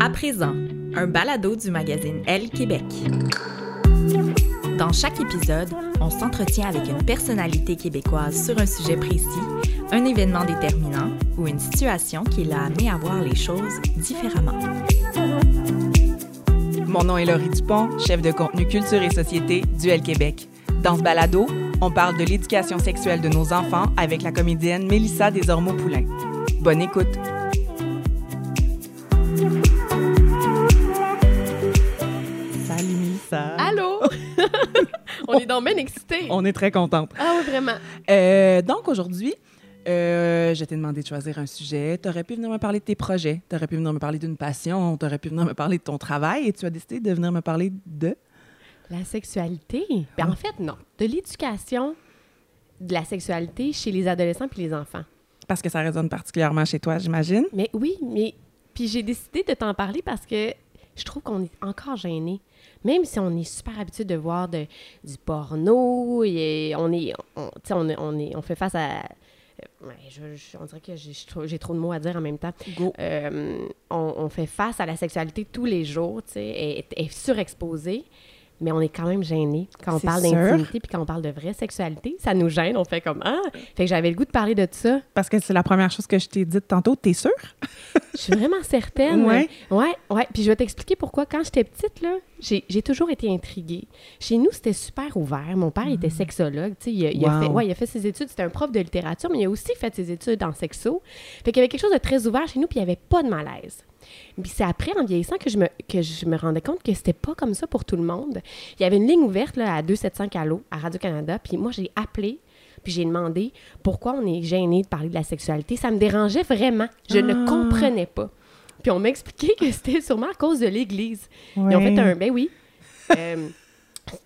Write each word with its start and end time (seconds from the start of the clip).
À 0.00 0.10
présent, 0.10 0.54
un 0.94 1.06
balado 1.06 1.56
du 1.56 1.70
magazine 1.70 2.22
Elle 2.26 2.50
Québec. 2.50 2.84
Dans 4.78 4.92
chaque 4.92 5.20
épisode, 5.20 5.68
on 6.00 6.08
s'entretient 6.08 6.68
avec 6.68 6.88
une 6.88 7.04
personnalité 7.04 7.76
québécoise 7.76 8.46
sur 8.46 8.58
un 8.58 8.66
sujet 8.66 8.96
précis, 8.96 9.26
un 9.90 10.04
événement 10.04 10.44
déterminant 10.44 11.10
ou 11.36 11.48
une 11.48 11.58
situation 11.58 12.22
qui 12.22 12.44
l'a 12.44 12.64
amené 12.64 12.88
à 12.88 12.96
voir 12.96 13.20
les 13.22 13.34
choses 13.34 13.80
différemment. 13.96 14.58
Mon 16.86 17.04
nom 17.04 17.18
est 17.18 17.26
Laurie 17.26 17.50
Dupont, 17.50 17.90
chef 17.98 18.22
de 18.22 18.32
contenu 18.32 18.66
culture 18.66 19.02
et 19.02 19.10
société 19.10 19.62
du 19.80 19.88
L 19.88 20.00
Québec. 20.00 20.48
Dans 20.82 20.96
ce 20.96 21.02
balado, 21.02 21.46
on 21.80 21.90
parle 21.90 22.16
de 22.16 22.24
l'éducation 22.24 22.78
sexuelle 22.78 23.20
de 23.20 23.28
nos 23.28 23.52
enfants 23.52 23.86
avec 23.96 24.22
la 24.22 24.32
comédienne 24.32 24.86
Mélissa 24.86 25.30
Desormeaux-Poulain. 25.30 26.04
Bonne 26.60 26.82
écoute! 26.82 27.06
Salut 32.66 32.94
Mélissa! 32.94 33.56
Allô? 33.58 34.00
on 35.28 35.34
est 35.34 35.46
donc 35.46 35.64
bien 35.64 35.76
excités. 35.76 36.26
On 36.30 36.44
est 36.44 36.52
très 36.52 36.70
contente. 36.70 37.10
Ah 37.18 37.36
oui, 37.38 37.50
vraiment. 37.50 37.76
Euh, 38.10 38.60
donc 38.62 38.88
aujourd'hui, 38.88 39.34
euh, 39.88 40.54
je 40.54 40.64
t'ai 40.64 40.74
demandé 40.76 41.02
de 41.02 41.06
choisir 41.06 41.38
un 41.38 41.46
sujet. 41.46 41.98
Tu 42.02 42.08
aurais 42.08 42.24
pu 42.24 42.34
venir 42.34 42.50
me 42.50 42.58
parler 42.58 42.80
de 42.80 42.84
tes 42.84 42.96
projets. 42.96 43.40
Tu 43.48 43.56
aurais 43.56 43.66
pu 43.66 43.76
venir 43.76 43.92
me 43.92 43.98
parler 43.98 44.18
d'une 44.18 44.36
passion. 44.36 44.96
Tu 44.96 45.06
aurais 45.06 45.18
pu 45.18 45.28
venir 45.28 45.44
me 45.44 45.54
parler 45.54 45.78
de 45.78 45.82
ton 45.82 45.96
travail. 45.96 46.48
Et 46.48 46.52
tu 46.52 46.66
as 46.66 46.70
décidé 46.70 47.00
de 47.00 47.12
venir 47.12 47.32
me 47.32 47.40
parler 47.40 47.72
de... 47.86 48.16
La 48.90 49.04
sexualité? 49.04 49.84
Ben, 50.16 50.30
en 50.30 50.34
fait, 50.36 50.58
non. 50.58 50.76
De 50.98 51.04
l'éducation 51.06 51.94
de 52.80 52.92
la 52.94 53.04
sexualité 53.04 53.72
chez 53.72 53.90
les 53.92 54.06
adolescents 54.08 54.48
puis 54.48 54.62
les 54.62 54.72
enfants. 54.72 55.04
Parce 55.46 55.60
que 55.62 55.68
ça 55.68 55.80
résonne 55.80 56.08
particulièrement 56.08 56.64
chez 56.64 56.78
toi, 56.78 56.98
j'imagine. 56.98 57.44
Mais 57.52 57.70
oui, 57.72 57.96
mais... 58.02 58.34
Puis 58.74 58.86
j'ai 58.88 59.02
décidé 59.02 59.42
de 59.42 59.54
t'en 59.54 59.74
parler 59.74 60.02
parce 60.02 60.24
que 60.24 60.52
je 60.94 61.04
trouve 61.04 61.22
qu'on 61.22 61.42
est 61.42 61.50
encore 61.62 61.96
gêné. 61.96 62.40
Même 62.84 63.04
si 63.04 63.18
on 63.18 63.36
est 63.36 63.44
super 63.44 63.78
habitué 63.80 64.04
de 64.04 64.14
voir 64.14 64.48
de, 64.48 64.66
du 65.04 65.16
porno, 65.24 66.22
et 66.24 66.74
on 66.76 66.92
est... 66.92 67.12
On, 67.36 67.48
tu 67.48 67.52
sais, 67.64 67.74
on, 67.74 67.88
est- 67.88 67.98
on, 67.98 68.18
est, 68.18 68.36
on 68.36 68.42
fait 68.42 68.54
face 68.54 68.74
à... 68.74 69.02
Ouais, 69.82 69.94
je, 70.08 70.34
je- 70.36 70.56
on 70.60 70.64
dirait 70.66 70.80
que 70.80 70.94
j'ai 70.94 71.12
j'ai 71.46 71.58
trop 71.58 71.74
de 71.74 71.78
mots 71.80 71.90
à 71.92 71.98
dire 71.98 72.14
en 72.16 72.20
même 72.20 72.38
temps. 72.38 72.52
Go. 72.76 72.92
Euh, 73.00 73.66
on, 73.90 74.14
on 74.16 74.28
fait 74.28 74.46
face 74.46 74.78
à 74.78 74.86
la 74.86 74.94
sexualité 74.96 75.44
tous 75.44 75.64
les 75.64 75.84
jours, 75.84 76.22
tu 76.22 76.34
sais, 76.34 76.46
est, 76.46 76.86
est 76.96 77.12
surexposée, 77.12 78.04
mais 78.60 78.72
on 78.72 78.80
est 78.80 78.88
quand 78.88 79.06
même 79.06 79.22
gêné 79.22 79.68
quand 79.84 79.96
on 79.96 80.00
parle 80.00 80.22
d'intimité 80.22 80.80
puis 80.80 80.88
quand 80.90 81.00
on 81.00 81.06
parle 81.06 81.22
de 81.22 81.30
vraie 81.30 81.52
sexualité, 81.52 82.16
ça 82.18 82.34
nous 82.34 82.48
gêne, 82.48 82.76
on 82.76 82.84
fait 82.84 83.00
comme 83.00 83.20
ah, 83.24 83.40
fait 83.52 83.84
que 83.84 83.86
j'avais 83.86 84.10
le 84.10 84.16
goût 84.16 84.24
de 84.24 84.30
parler 84.30 84.54
de 84.54 84.66
ça. 84.70 85.00
Parce 85.14 85.28
que 85.28 85.38
c'est 85.38 85.52
la 85.52 85.62
première 85.62 85.90
chose 85.90 86.06
que 86.06 86.18
je 86.18 86.28
t'ai 86.28 86.44
dite 86.44 86.68
tantôt. 86.68 86.96
T'es 86.96 87.12
sûre? 87.12 87.30
Je 88.12 88.18
suis 88.18 88.32
vraiment 88.32 88.62
certaine. 88.62 89.18
Ouais. 89.28 89.48
ouais, 89.70 89.94
ouais. 90.10 90.26
Puis 90.32 90.42
je 90.42 90.48
vais 90.48 90.56
t'expliquer 90.56 90.96
pourquoi. 90.96 91.26
Quand 91.26 91.42
j'étais 91.44 91.64
petite 91.64 92.00
là, 92.00 92.14
j'ai 92.40 92.82
toujours 92.82 93.10
été 93.10 93.28
intriguée. 93.30 93.88
Chez 94.20 94.36
nous, 94.38 94.50
c'était 94.52 94.72
super 94.72 95.16
ouvert. 95.16 95.56
Mon 95.56 95.70
père 95.70 95.84
il 95.86 95.94
était 95.94 96.10
sexologue, 96.10 96.74
tu 96.78 96.84
sais, 96.84 96.92
il, 96.92 97.06
a- 97.06 97.10
il 97.10 97.24
a 97.24 97.28
Mm. 97.30 97.42
Fait, 97.42 97.48
ouais, 97.50 97.66
il 97.66 97.70
a 97.70 97.74
fait 97.74 97.86
ses 97.86 98.06
études. 98.06 98.28
C'était 98.28 98.42
un 98.44 98.48
prof 98.48 98.70
de 98.72 98.80
littérature, 98.80 99.30
mais 99.30 99.38
il 99.40 99.46
a 99.46 99.50
aussi 99.50 99.74
fait 99.76 99.94
ses 99.94 100.10
études 100.12 100.42
en 100.42 100.52
sexo. 100.52 101.02
Fait 101.44 101.52
qu'il 101.52 101.56
y 101.56 101.60
avait 101.60 101.68
quelque 101.68 101.80
chose 101.80 101.92
de 101.92 101.98
très 101.98 102.26
ouvert 102.26 102.46
chez 102.48 102.58
nous, 102.60 102.66
puis 102.66 102.78
il 102.78 102.84
n'y 102.84 102.90
avait 102.90 102.98
pas 103.08 103.22
de 103.22 103.28
malaise. 103.28 103.84
Puis 104.40 104.50
c'est 104.54 104.64
après, 104.64 104.92
en 104.98 105.04
vieillissant, 105.04 105.36
que 105.38 105.50
je 105.50 105.58
me, 105.58 105.66
que 105.88 106.00
je 106.02 106.24
me 106.26 106.36
rendais 106.36 106.60
compte 106.60 106.82
que 106.82 106.94
c'était 106.94 107.12
pas 107.12 107.34
comme 107.34 107.54
ça 107.54 107.66
pour 107.66 107.84
tout 107.84 107.96
le 107.96 108.02
monde. 108.02 108.40
Il 108.78 108.82
y 108.82 108.86
avait 108.86 108.96
une 108.96 109.06
ligne 109.06 109.20
ouverte 109.22 109.56
là, 109.56 109.74
à 109.74 109.82
2700 109.82 110.28
Calo, 110.28 110.62
à 110.70 110.78
Radio-Canada, 110.78 111.38
puis 111.38 111.56
moi, 111.56 111.72
j'ai 111.72 111.90
appelé, 111.96 112.38
puis 112.84 112.92
j'ai 112.92 113.04
demandé 113.04 113.52
pourquoi 113.82 114.12
on 114.14 114.24
est 114.26 114.42
gêné 114.42 114.82
de 114.82 114.88
parler 114.88 115.08
de 115.08 115.14
la 115.14 115.24
sexualité. 115.24 115.76
Ça 115.76 115.90
me 115.90 115.98
dérangeait 115.98 116.44
vraiment. 116.44 116.86
Je 117.10 117.18
ne 117.18 117.34
Ah. 117.34 117.44
comprenais 117.48 118.06
pas. 118.06 118.30
Puis 118.82 118.90
on 118.90 118.98
m'a 118.98 119.08
expliqué 119.08 119.54
que 119.58 119.70
c'était 119.72 120.00
sûrement 120.00 120.30
à 120.30 120.34
cause 120.34 120.60
de 120.60 120.66
l'Église. 120.66 121.28
Ils 121.56 121.60
ont 121.62 121.80
fait 121.80 121.98
un... 121.98 122.14
Ben 122.14 122.30
oui. 122.30 122.50
Euh, 123.16 123.48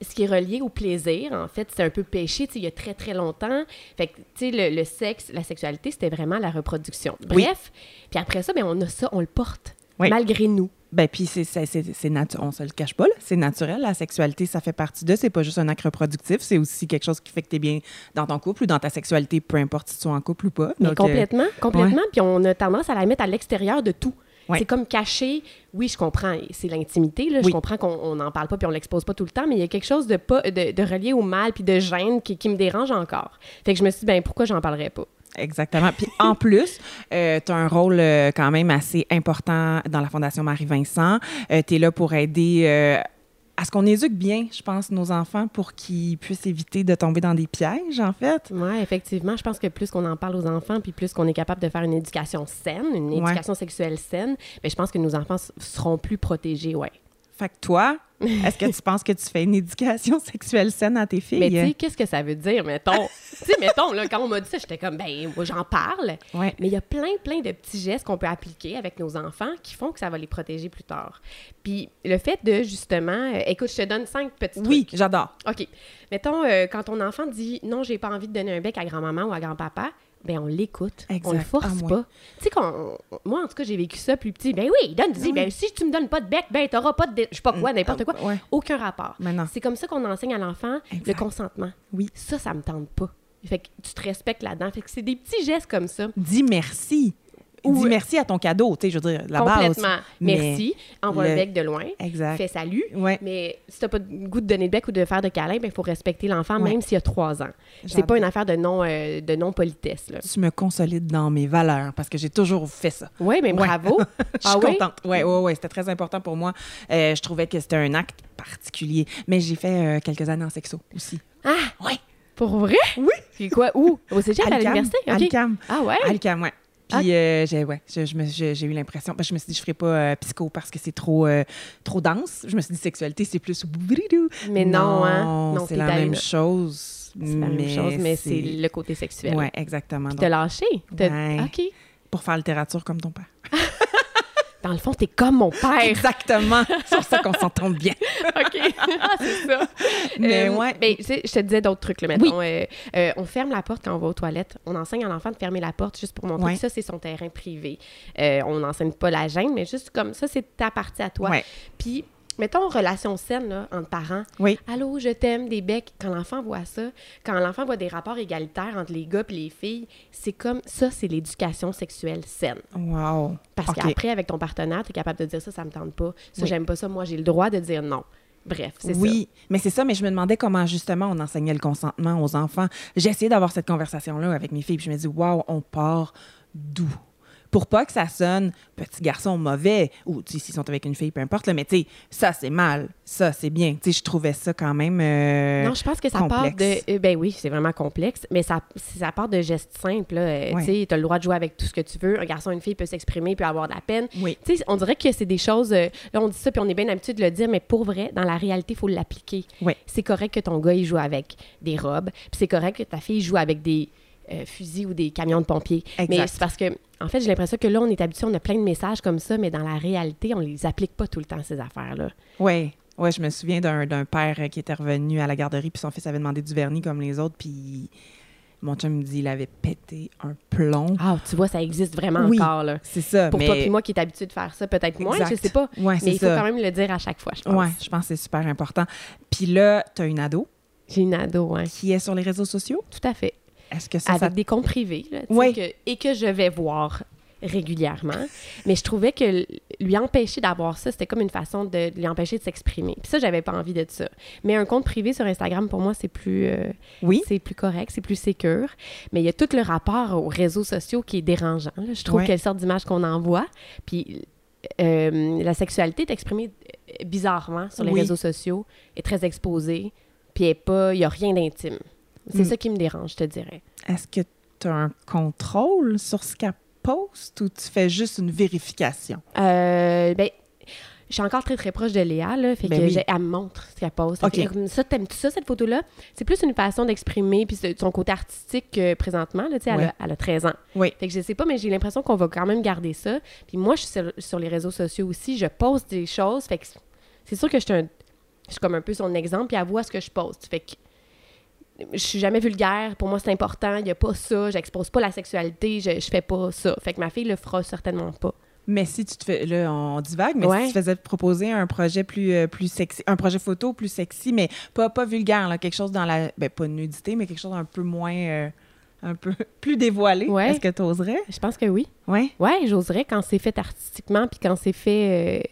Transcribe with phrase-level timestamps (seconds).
[0.00, 2.64] ce qui est relié au plaisir, en fait, c'est un peu péché, tu sais, il
[2.64, 3.64] y a très, très longtemps.
[3.96, 7.16] Fait que, tu sais, le, le sexe, la sexualité, c'était vraiment la reproduction.
[7.30, 7.42] Oui.
[7.44, 7.72] Bref,
[8.10, 10.08] puis après ça, ben on a ça, on le porte, Oui.
[10.08, 10.70] malgré nous.
[10.92, 13.14] Ben, puis c'est, c'est, c'est, natu- on se le cache pas, là.
[13.18, 13.80] C'est naturel.
[13.80, 15.16] La sexualité, ça fait partie de.
[15.16, 16.42] C'est pas juste un acte reproductif.
[16.42, 17.78] C'est aussi quelque chose qui fait que t'es bien
[18.14, 20.50] dans ton couple ou dans ta sexualité, peu importe si tu es en couple ou
[20.50, 20.74] pas.
[20.78, 22.02] Mais Donc, euh, complètement, complètement.
[22.12, 24.12] Puis on a tendance à la mettre à l'extérieur de tout.
[24.48, 24.58] Ouais.
[24.58, 25.42] C'est comme caché.
[25.74, 27.30] Oui, je comprends, c'est l'intimité.
[27.30, 29.56] Là, Je comprends qu'on n'en parle pas puis on l'expose pas tout le temps, mais
[29.56, 32.20] il y a quelque chose de, pas, de, de relié au mal puis de gêne
[32.20, 33.38] qui, qui me dérange encore.
[33.64, 35.04] Fait que je me suis dit, ben pourquoi j'en parlerais pas?
[35.38, 35.90] Exactement.
[35.96, 36.78] Puis en plus,
[37.10, 41.18] tu as un rôle euh, quand même assez important dans la Fondation Marie-Vincent.
[41.66, 43.00] tu es là pour aider euh,
[43.56, 47.20] à ce qu'on éduque bien, je pense, nos enfants pour qu'ils puissent éviter de tomber
[47.20, 48.50] dans des pièges, en fait.
[48.50, 49.36] Oui, effectivement.
[49.36, 51.68] Je pense que plus qu'on en parle aux enfants, puis plus qu'on est capable de
[51.68, 53.18] faire une éducation saine, une Ouais.
[53.18, 56.90] éducation sexuelle saine, ben, je pense que nos enfants seront plus protégés, ouais.
[57.42, 61.08] Fait que toi, est-ce que tu penses que tu fais une éducation sexuelle saine à
[61.08, 61.40] tes filles?
[61.40, 63.08] Mais tu sais, qu'est-ce que ça veut dire, mettons?
[63.08, 66.18] tu sais, mettons, là, quand on m'a dit ça, j'étais comme, ben, moi, j'en parle.
[66.34, 66.54] Ouais.
[66.60, 69.50] Mais il y a plein, plein de petits gestes qu'on peut appliquer avec nos enfants
[69.60, 71.20] qui font que ça va les protéger plus tard.
[71.64, 75.36] Puis le fait de, justement, euh, écoute, je te donne cinq petits Oui, j'adore.
[75.48, 75.66] OK.
[76.12, 78.84] Mettons, euh, quand ton enfant dit non, j'ai pas envie de donner un bec à
[78.84, 79.90] grand-maman ou à grand-papa,
[80.24, 81.06] ben on l'écoute.
[81.24, 82.04] On le force pas.
[82.38, 84.52] Tu sais, qu'on- moi, en tout cas, j'ai vécu ça plus petit.
[84.52, 87.06] Ben oui, donne, dis, ben si tu me donnes pas de bec, ben t'auras pas
[87.06, 87.14] de.
[87.14, 88.14] dé- Je sais pas quoi, n'importe quoi.
[88.24, 88.40] ouais.
[88.50, 89.14] Aucun rapport.
[89.20, 89.46] Non.
[89.52, 91.70] C'est comme ça qu'on enseigne à l'enfant le consentement.
[91.92, 92.08] Oui.
[92.14, 93.10] Ça, ça me tente pas.
[93.44, 94.70] Fait que tu te respectes là-dedans.
[94.70, 96.08] Fait que c'est des petits gestes comme ça.
[96.16, 97.14] Dis merci.
[97.64, 99.54] Ou- Dis merci à ton cadeau, tu sais, je veux dire, la base.
[99.68, 99.96] Complètement.
[100.20, 100.74] Mais Merci.
[101.02, 101.84] Envoie le- un bec de loin.
[102.00, 102.36] Exact.
[102.36, 102.82] Fais salut.
[102.94, 103.18] Ouais.
[103.22, 105.58] Mais si t'as pas de goût de donner de bec ou de faire de câlin,
[105.58, 106.70] ben il faut respecter l'enfant Ouais.
[106.70, 107.50] même s'il a trois ans.
[107.86, 110.18] C'est pas une affaire de non euh, de non politesse là.
[110.20, 113.10] Tu me consolides dans mes valeurs parce que j'ai toujours fait ça.
[113.20, 113.66] Oui, mais Ouais.
[113.66, 114.00] bravo.
[114.42, 114.98] Je suis ah contente.
[115.04, 115.52] Oui, oui, oui.
[115.54, 116.52] C'était très important pour moi.
[116.90, 119.06] Euh, je trouvais que c'était un acte particulier.
[119.28, 121.20] Mais j'ai fait euh, quelques années en sexo aussi.
[121.44, 121.50] Ah,
[121.84, 121.98] Oui.
[122.34, 122.74] pour vrai?
[122.96, 123.06] Oui.
[123.34, 123.70] Puis quoi?
[123.74, 123.98] Où?
[124.10, 124.98] Au cégep, à l'université?
[125.06, 125.12] OK.
[125.14, 125.56] Alcam.
[125.68, 125.96] Ah ouais?
[126.06, 126.52] Alcam, ouais.
[126.98, 129.86] Puis euh, j'ai ouais, j'ai eu l'impression, que je me suis dit, je ferais pas
[129.86, 131.44] euh, psycho parce que c'est trop, euh,
[131.84, 132.44] trop dense.
[132.46, 133.64] Je me suis dit, sexualité, c'est plus.
[134.50, 135.54] Mais non, hein?
[135.54, 137.12] Non, c'est la même chose.
[137.18, 139.34] C'est la même chose, mais c'est le côté sexuel.
[139.36, 140.08] Oui, exactement.
[140.08, 140.66] Puis t'as lâché?
[140.98, 141.40] Ouais.
[141.44, 141.62] OK.
[142.10, 143.26] pour faire littérature comme ton père.
[144.62, 145.80] Dans le fond, t'es comme mon père.
[145.82, 146.62] Exactement.
[146.86, 147.92] c'est pour ça qu'on s'entend bien.
[148.36, 148.74] OK.
[149.00, 149.60] Ah, c'est ça.
[150.18, 150.74] Mais Euh, ouais.
[150.80, 152.40] ben, tu sais, je te disais d'autres trucs, là, mettons.
[152.40, 152.64] Euh,
[152.96, 154.56] euh, on ferme la porte quand on va aux toilettes.
[154.66, 156.54] On enseigne à l'enfant de fermer la porte juste pour montrer Ouais.
[156.54, 157.78] que ça, c'est son terrain privé.
[158.18, 161.30] Euh, on n'enseigne pas la gêne, mais juste comme ça, c'est ta partie à toi.
[161.30, 161.44] Ouais.
[161.78, 162.04] Puis,
[162.38, 164.22] mettons, relation saine là, entre parents.
[164.38, 164.58] Oui.
[164.66, 165.92] Allô, je t'aime, des becs.
[166.00, 166.90] Quand l'enfant voit ça,
[167.24, 170.90] quand l'enfant voit des rapports égalitaires entre les gars et les filles, c'est comme ça,
[170.90, 172.60] c'est l'éducation sexuelle saine.
[172.74, 173.36] Wow.
[173.54, 176.14] Parce qu'après, avec ton partenaire, tu es capable de dire ça, ça me tente pas.
[176.32, 176.48] Ça, Oui.
[176.48, 176.88] j'aime pas ça.
[176.88, 178.04] Moi, j'ai le droit de dire non.
[178.44, 181.60] Bref, c'est Oui, mais c'est ça, mais je me demandais comment justement on enseignait le
[181.60, 182.66] consentement aux enfants.
[182.96, 186.12] J'ai essayé d'avoir cette conversation-là avec mes filles, puis je me dis, waouh, on part
[186.52, 186.88] d'où?
[187.52, 191.20] Pour pas que ça sonne petit garçon mauvais, ou s'ils sont avec une fille, peu
[191.20, 193.74] importe, là, mais tu sais, ça c'est mal, ça c'est bien.
[193.74, 194.98] Tu sais, je trouvais ça quand même.
[195.00, 195.64] euh.
[195.68, 196.40] Non, je pense que ça complexe.
[196.42, 196.92] part de.
[196.94, 198.60] euh, ben oui, c'est vraiment complexe, mais ça,
[198.98, 200.16] ça part de gestes simples.
[200.18, 200.64] Euh, Ouais.
[200.64, 202.18] Tu sais, tu as le droit de jouer avec tout ce que tu veux.
[202.18, 204.08] Un garçon, une fille peut s'exprimer, peut avoir de la peine.
[204.20, 204.36] Oui.
[204.44, 205.72] Tu sais, on dirait que c'est des choses.
[205.72, 207.84] euh, là, on dit ça, puis on est bien habitué de le dire, mais pour
[207.84, 209.44] vrai, dans la réalité, il faut l'appliquer.
[209.60, 209.74] Oui.
[209.86, 212.96] C'est correct que ton gars, il joue avec des robes, puis c'est correct que ta
[212.98, 213.90] fille joue avec des
[214.32, 215.82] euh, fusils ou des camions de pompiers.
[215.98, 216.08] Exact.
[216.08, 218.40] Mais c'est parce que, en fait, j'ai l'impression que là, on est habitué, on a
[218.40, 221.24] plein de messages comme ça, mais dans la réalité, on les applique pas tout le
[221.26, 222.08] temps, ces affaires-là.
[222.38, 225.80] Oui, ouais, je me souviens d'un père euh, qui était revenu à la garderie, puis
[225.80, 227.90] son fils avait demandé du vernis comme les autres, puis
[228.64, 230.94] mon chum me dit il avait pété un plomb.
[231.00, 232.78] Ah, tu vois, ça existe vraiment Oui, encore, là.
[232.84, 233.46] C'est ça, Pour mais...
[233.46, 235.68] toi puis moi qui est habitué de faire ça, peut-être moins, je sais pas.
[235.78, 236.36] Ouais, Mais il faut ça.
[236.36, 237.54] quand même le dire à chaque fois, je pense.
[237.54, 238.84] Ouais, je pense que c'est super important.
[239.30, 240.46] Puis là, tu as une ado
[240.86, 241.64] J'ai une ado, ouais.
[241.64, 242.84] qui est sur les réseaux sociaux?
[242.88, 243.34] Tout à fait.
[243.72, 245.52] Est-ce que ça, avec ça des comptes privés, là, tu sais, Oui.
[245.54, 247.02] que- et que je vais voir
[247.42, 248.24] régulièrement.
[248.66, 249.44] Mais je trouvais que
[249.80, 252.94] lui empêcher d'avoir ça, c'était comme une façon de lui empêcher de s'exprimer.
[253.02, 254.08] Puis ça, j'avais pas envie de ça.
[254.44, 256.70] Mais un compte privé sur Instagram, pour moi, c'est plus, euh,
[257.02, 257.20] Oui.
[257.26, 258.68] c'est plus correct, c'est plus sécure.
[259.12, 261.72] Mais il y a tout le rapport aux réseaux sociaux qui est dérangeant.
[261.76, 261.94] là.
[261.94, 262.26] Je trouve Ouais.
[262.26, 263.46] quelle sorte d'image qu'on envoie.
[263.86, 264.22] Puis
[264.80, 266.50] euh, la sexualité est exprimée
[267.00, 268.00] euh, bizarrement sur les Oui.
[268.02, 268.64] réseaux sociaux,
[268.96, 269.92] est très exposée,
[270.34, 271.78] puis il y a rien d'intime.
[272.30, 272.44] C'est Mm.
[272.44, 273.62] ça qui me dérange, je te dirais.
[273.88, 274.20] Est-ce que
[274.60, 279.20] tu as un contrôle sur ce qu'elle poste ou tu fais juste une vérification?
[279.38, 280.28] Euh, ben,
[281.08, 282.54] je suis encore très, très proche de Léa, là.
[282.56, 282.98] Fait Ben que oui.
[283.06, 284.18] elle me montre ce qu'elle pose.
[284.18, 284.32] Fait OK.
[284.32, 285.82] que, comme ça, t'aimes-tu ça, cette photo-là?
[286.14, 289.76] C'est plus une façon d'exprimer, puis son côté artistique euh, présentement, là, tu sais, elle,
[289.76, 289.84] Ouais.
[289.86, 290.54] a- elle a 13 ans.
[290.74, 290.92] Oui.
[290.98, 293.18] Fait que je sais pas, mais j'ai l'impression qu'on va quand même garder ça.
[293.46, 296.58] Puis moi, je suis sur, sur les réseaux sociaux aussi, je poste des choses, fait
[296.58, 296.66] que
[297.26, 297.88] c'est sûr que je suis, un-
[298.46, 300.46] je suis comme un peu son exemple, puis elle voit ce que je poste.
[300.46, 300.72] Fait que
[301.92, 305.00] je suis jamais vulgaire, pour moi c'est important, il y a pas ça, j'expose pas
[305.00, 306.76] la sexualité, je, je fais pas ça.
[306.82, 308.34] Fait que ma fille le fera certainement pas.
[308.68, 310.60] Mais si tu te fais, là, on divague, mais Ouais.
[310.62, 313.88] si tu faisais te proposer un projet plus, euh, plus sexy, un projet photo plus
[313.90, 317.26] sexy, mais pas, pas vulgaire, là, quelque chose dans la, ben pas de nudité, mais
[317.26, 318.48] quelque chose un peu moins, euh,
[319.02, 320.28] un peu plus dévoilé.
[320.28, 320.50] Ouais.
[320.50, 321.18] Est-ce que tu oserais?
[321.28, 321.88] Je pense que oui.
[322.06, 322.32] Oui.
[322.38, 325.40] Ouais, j'oserais quand c'est fait artistiquement puis quand c'est fait.
[325.40, 325.48] euh,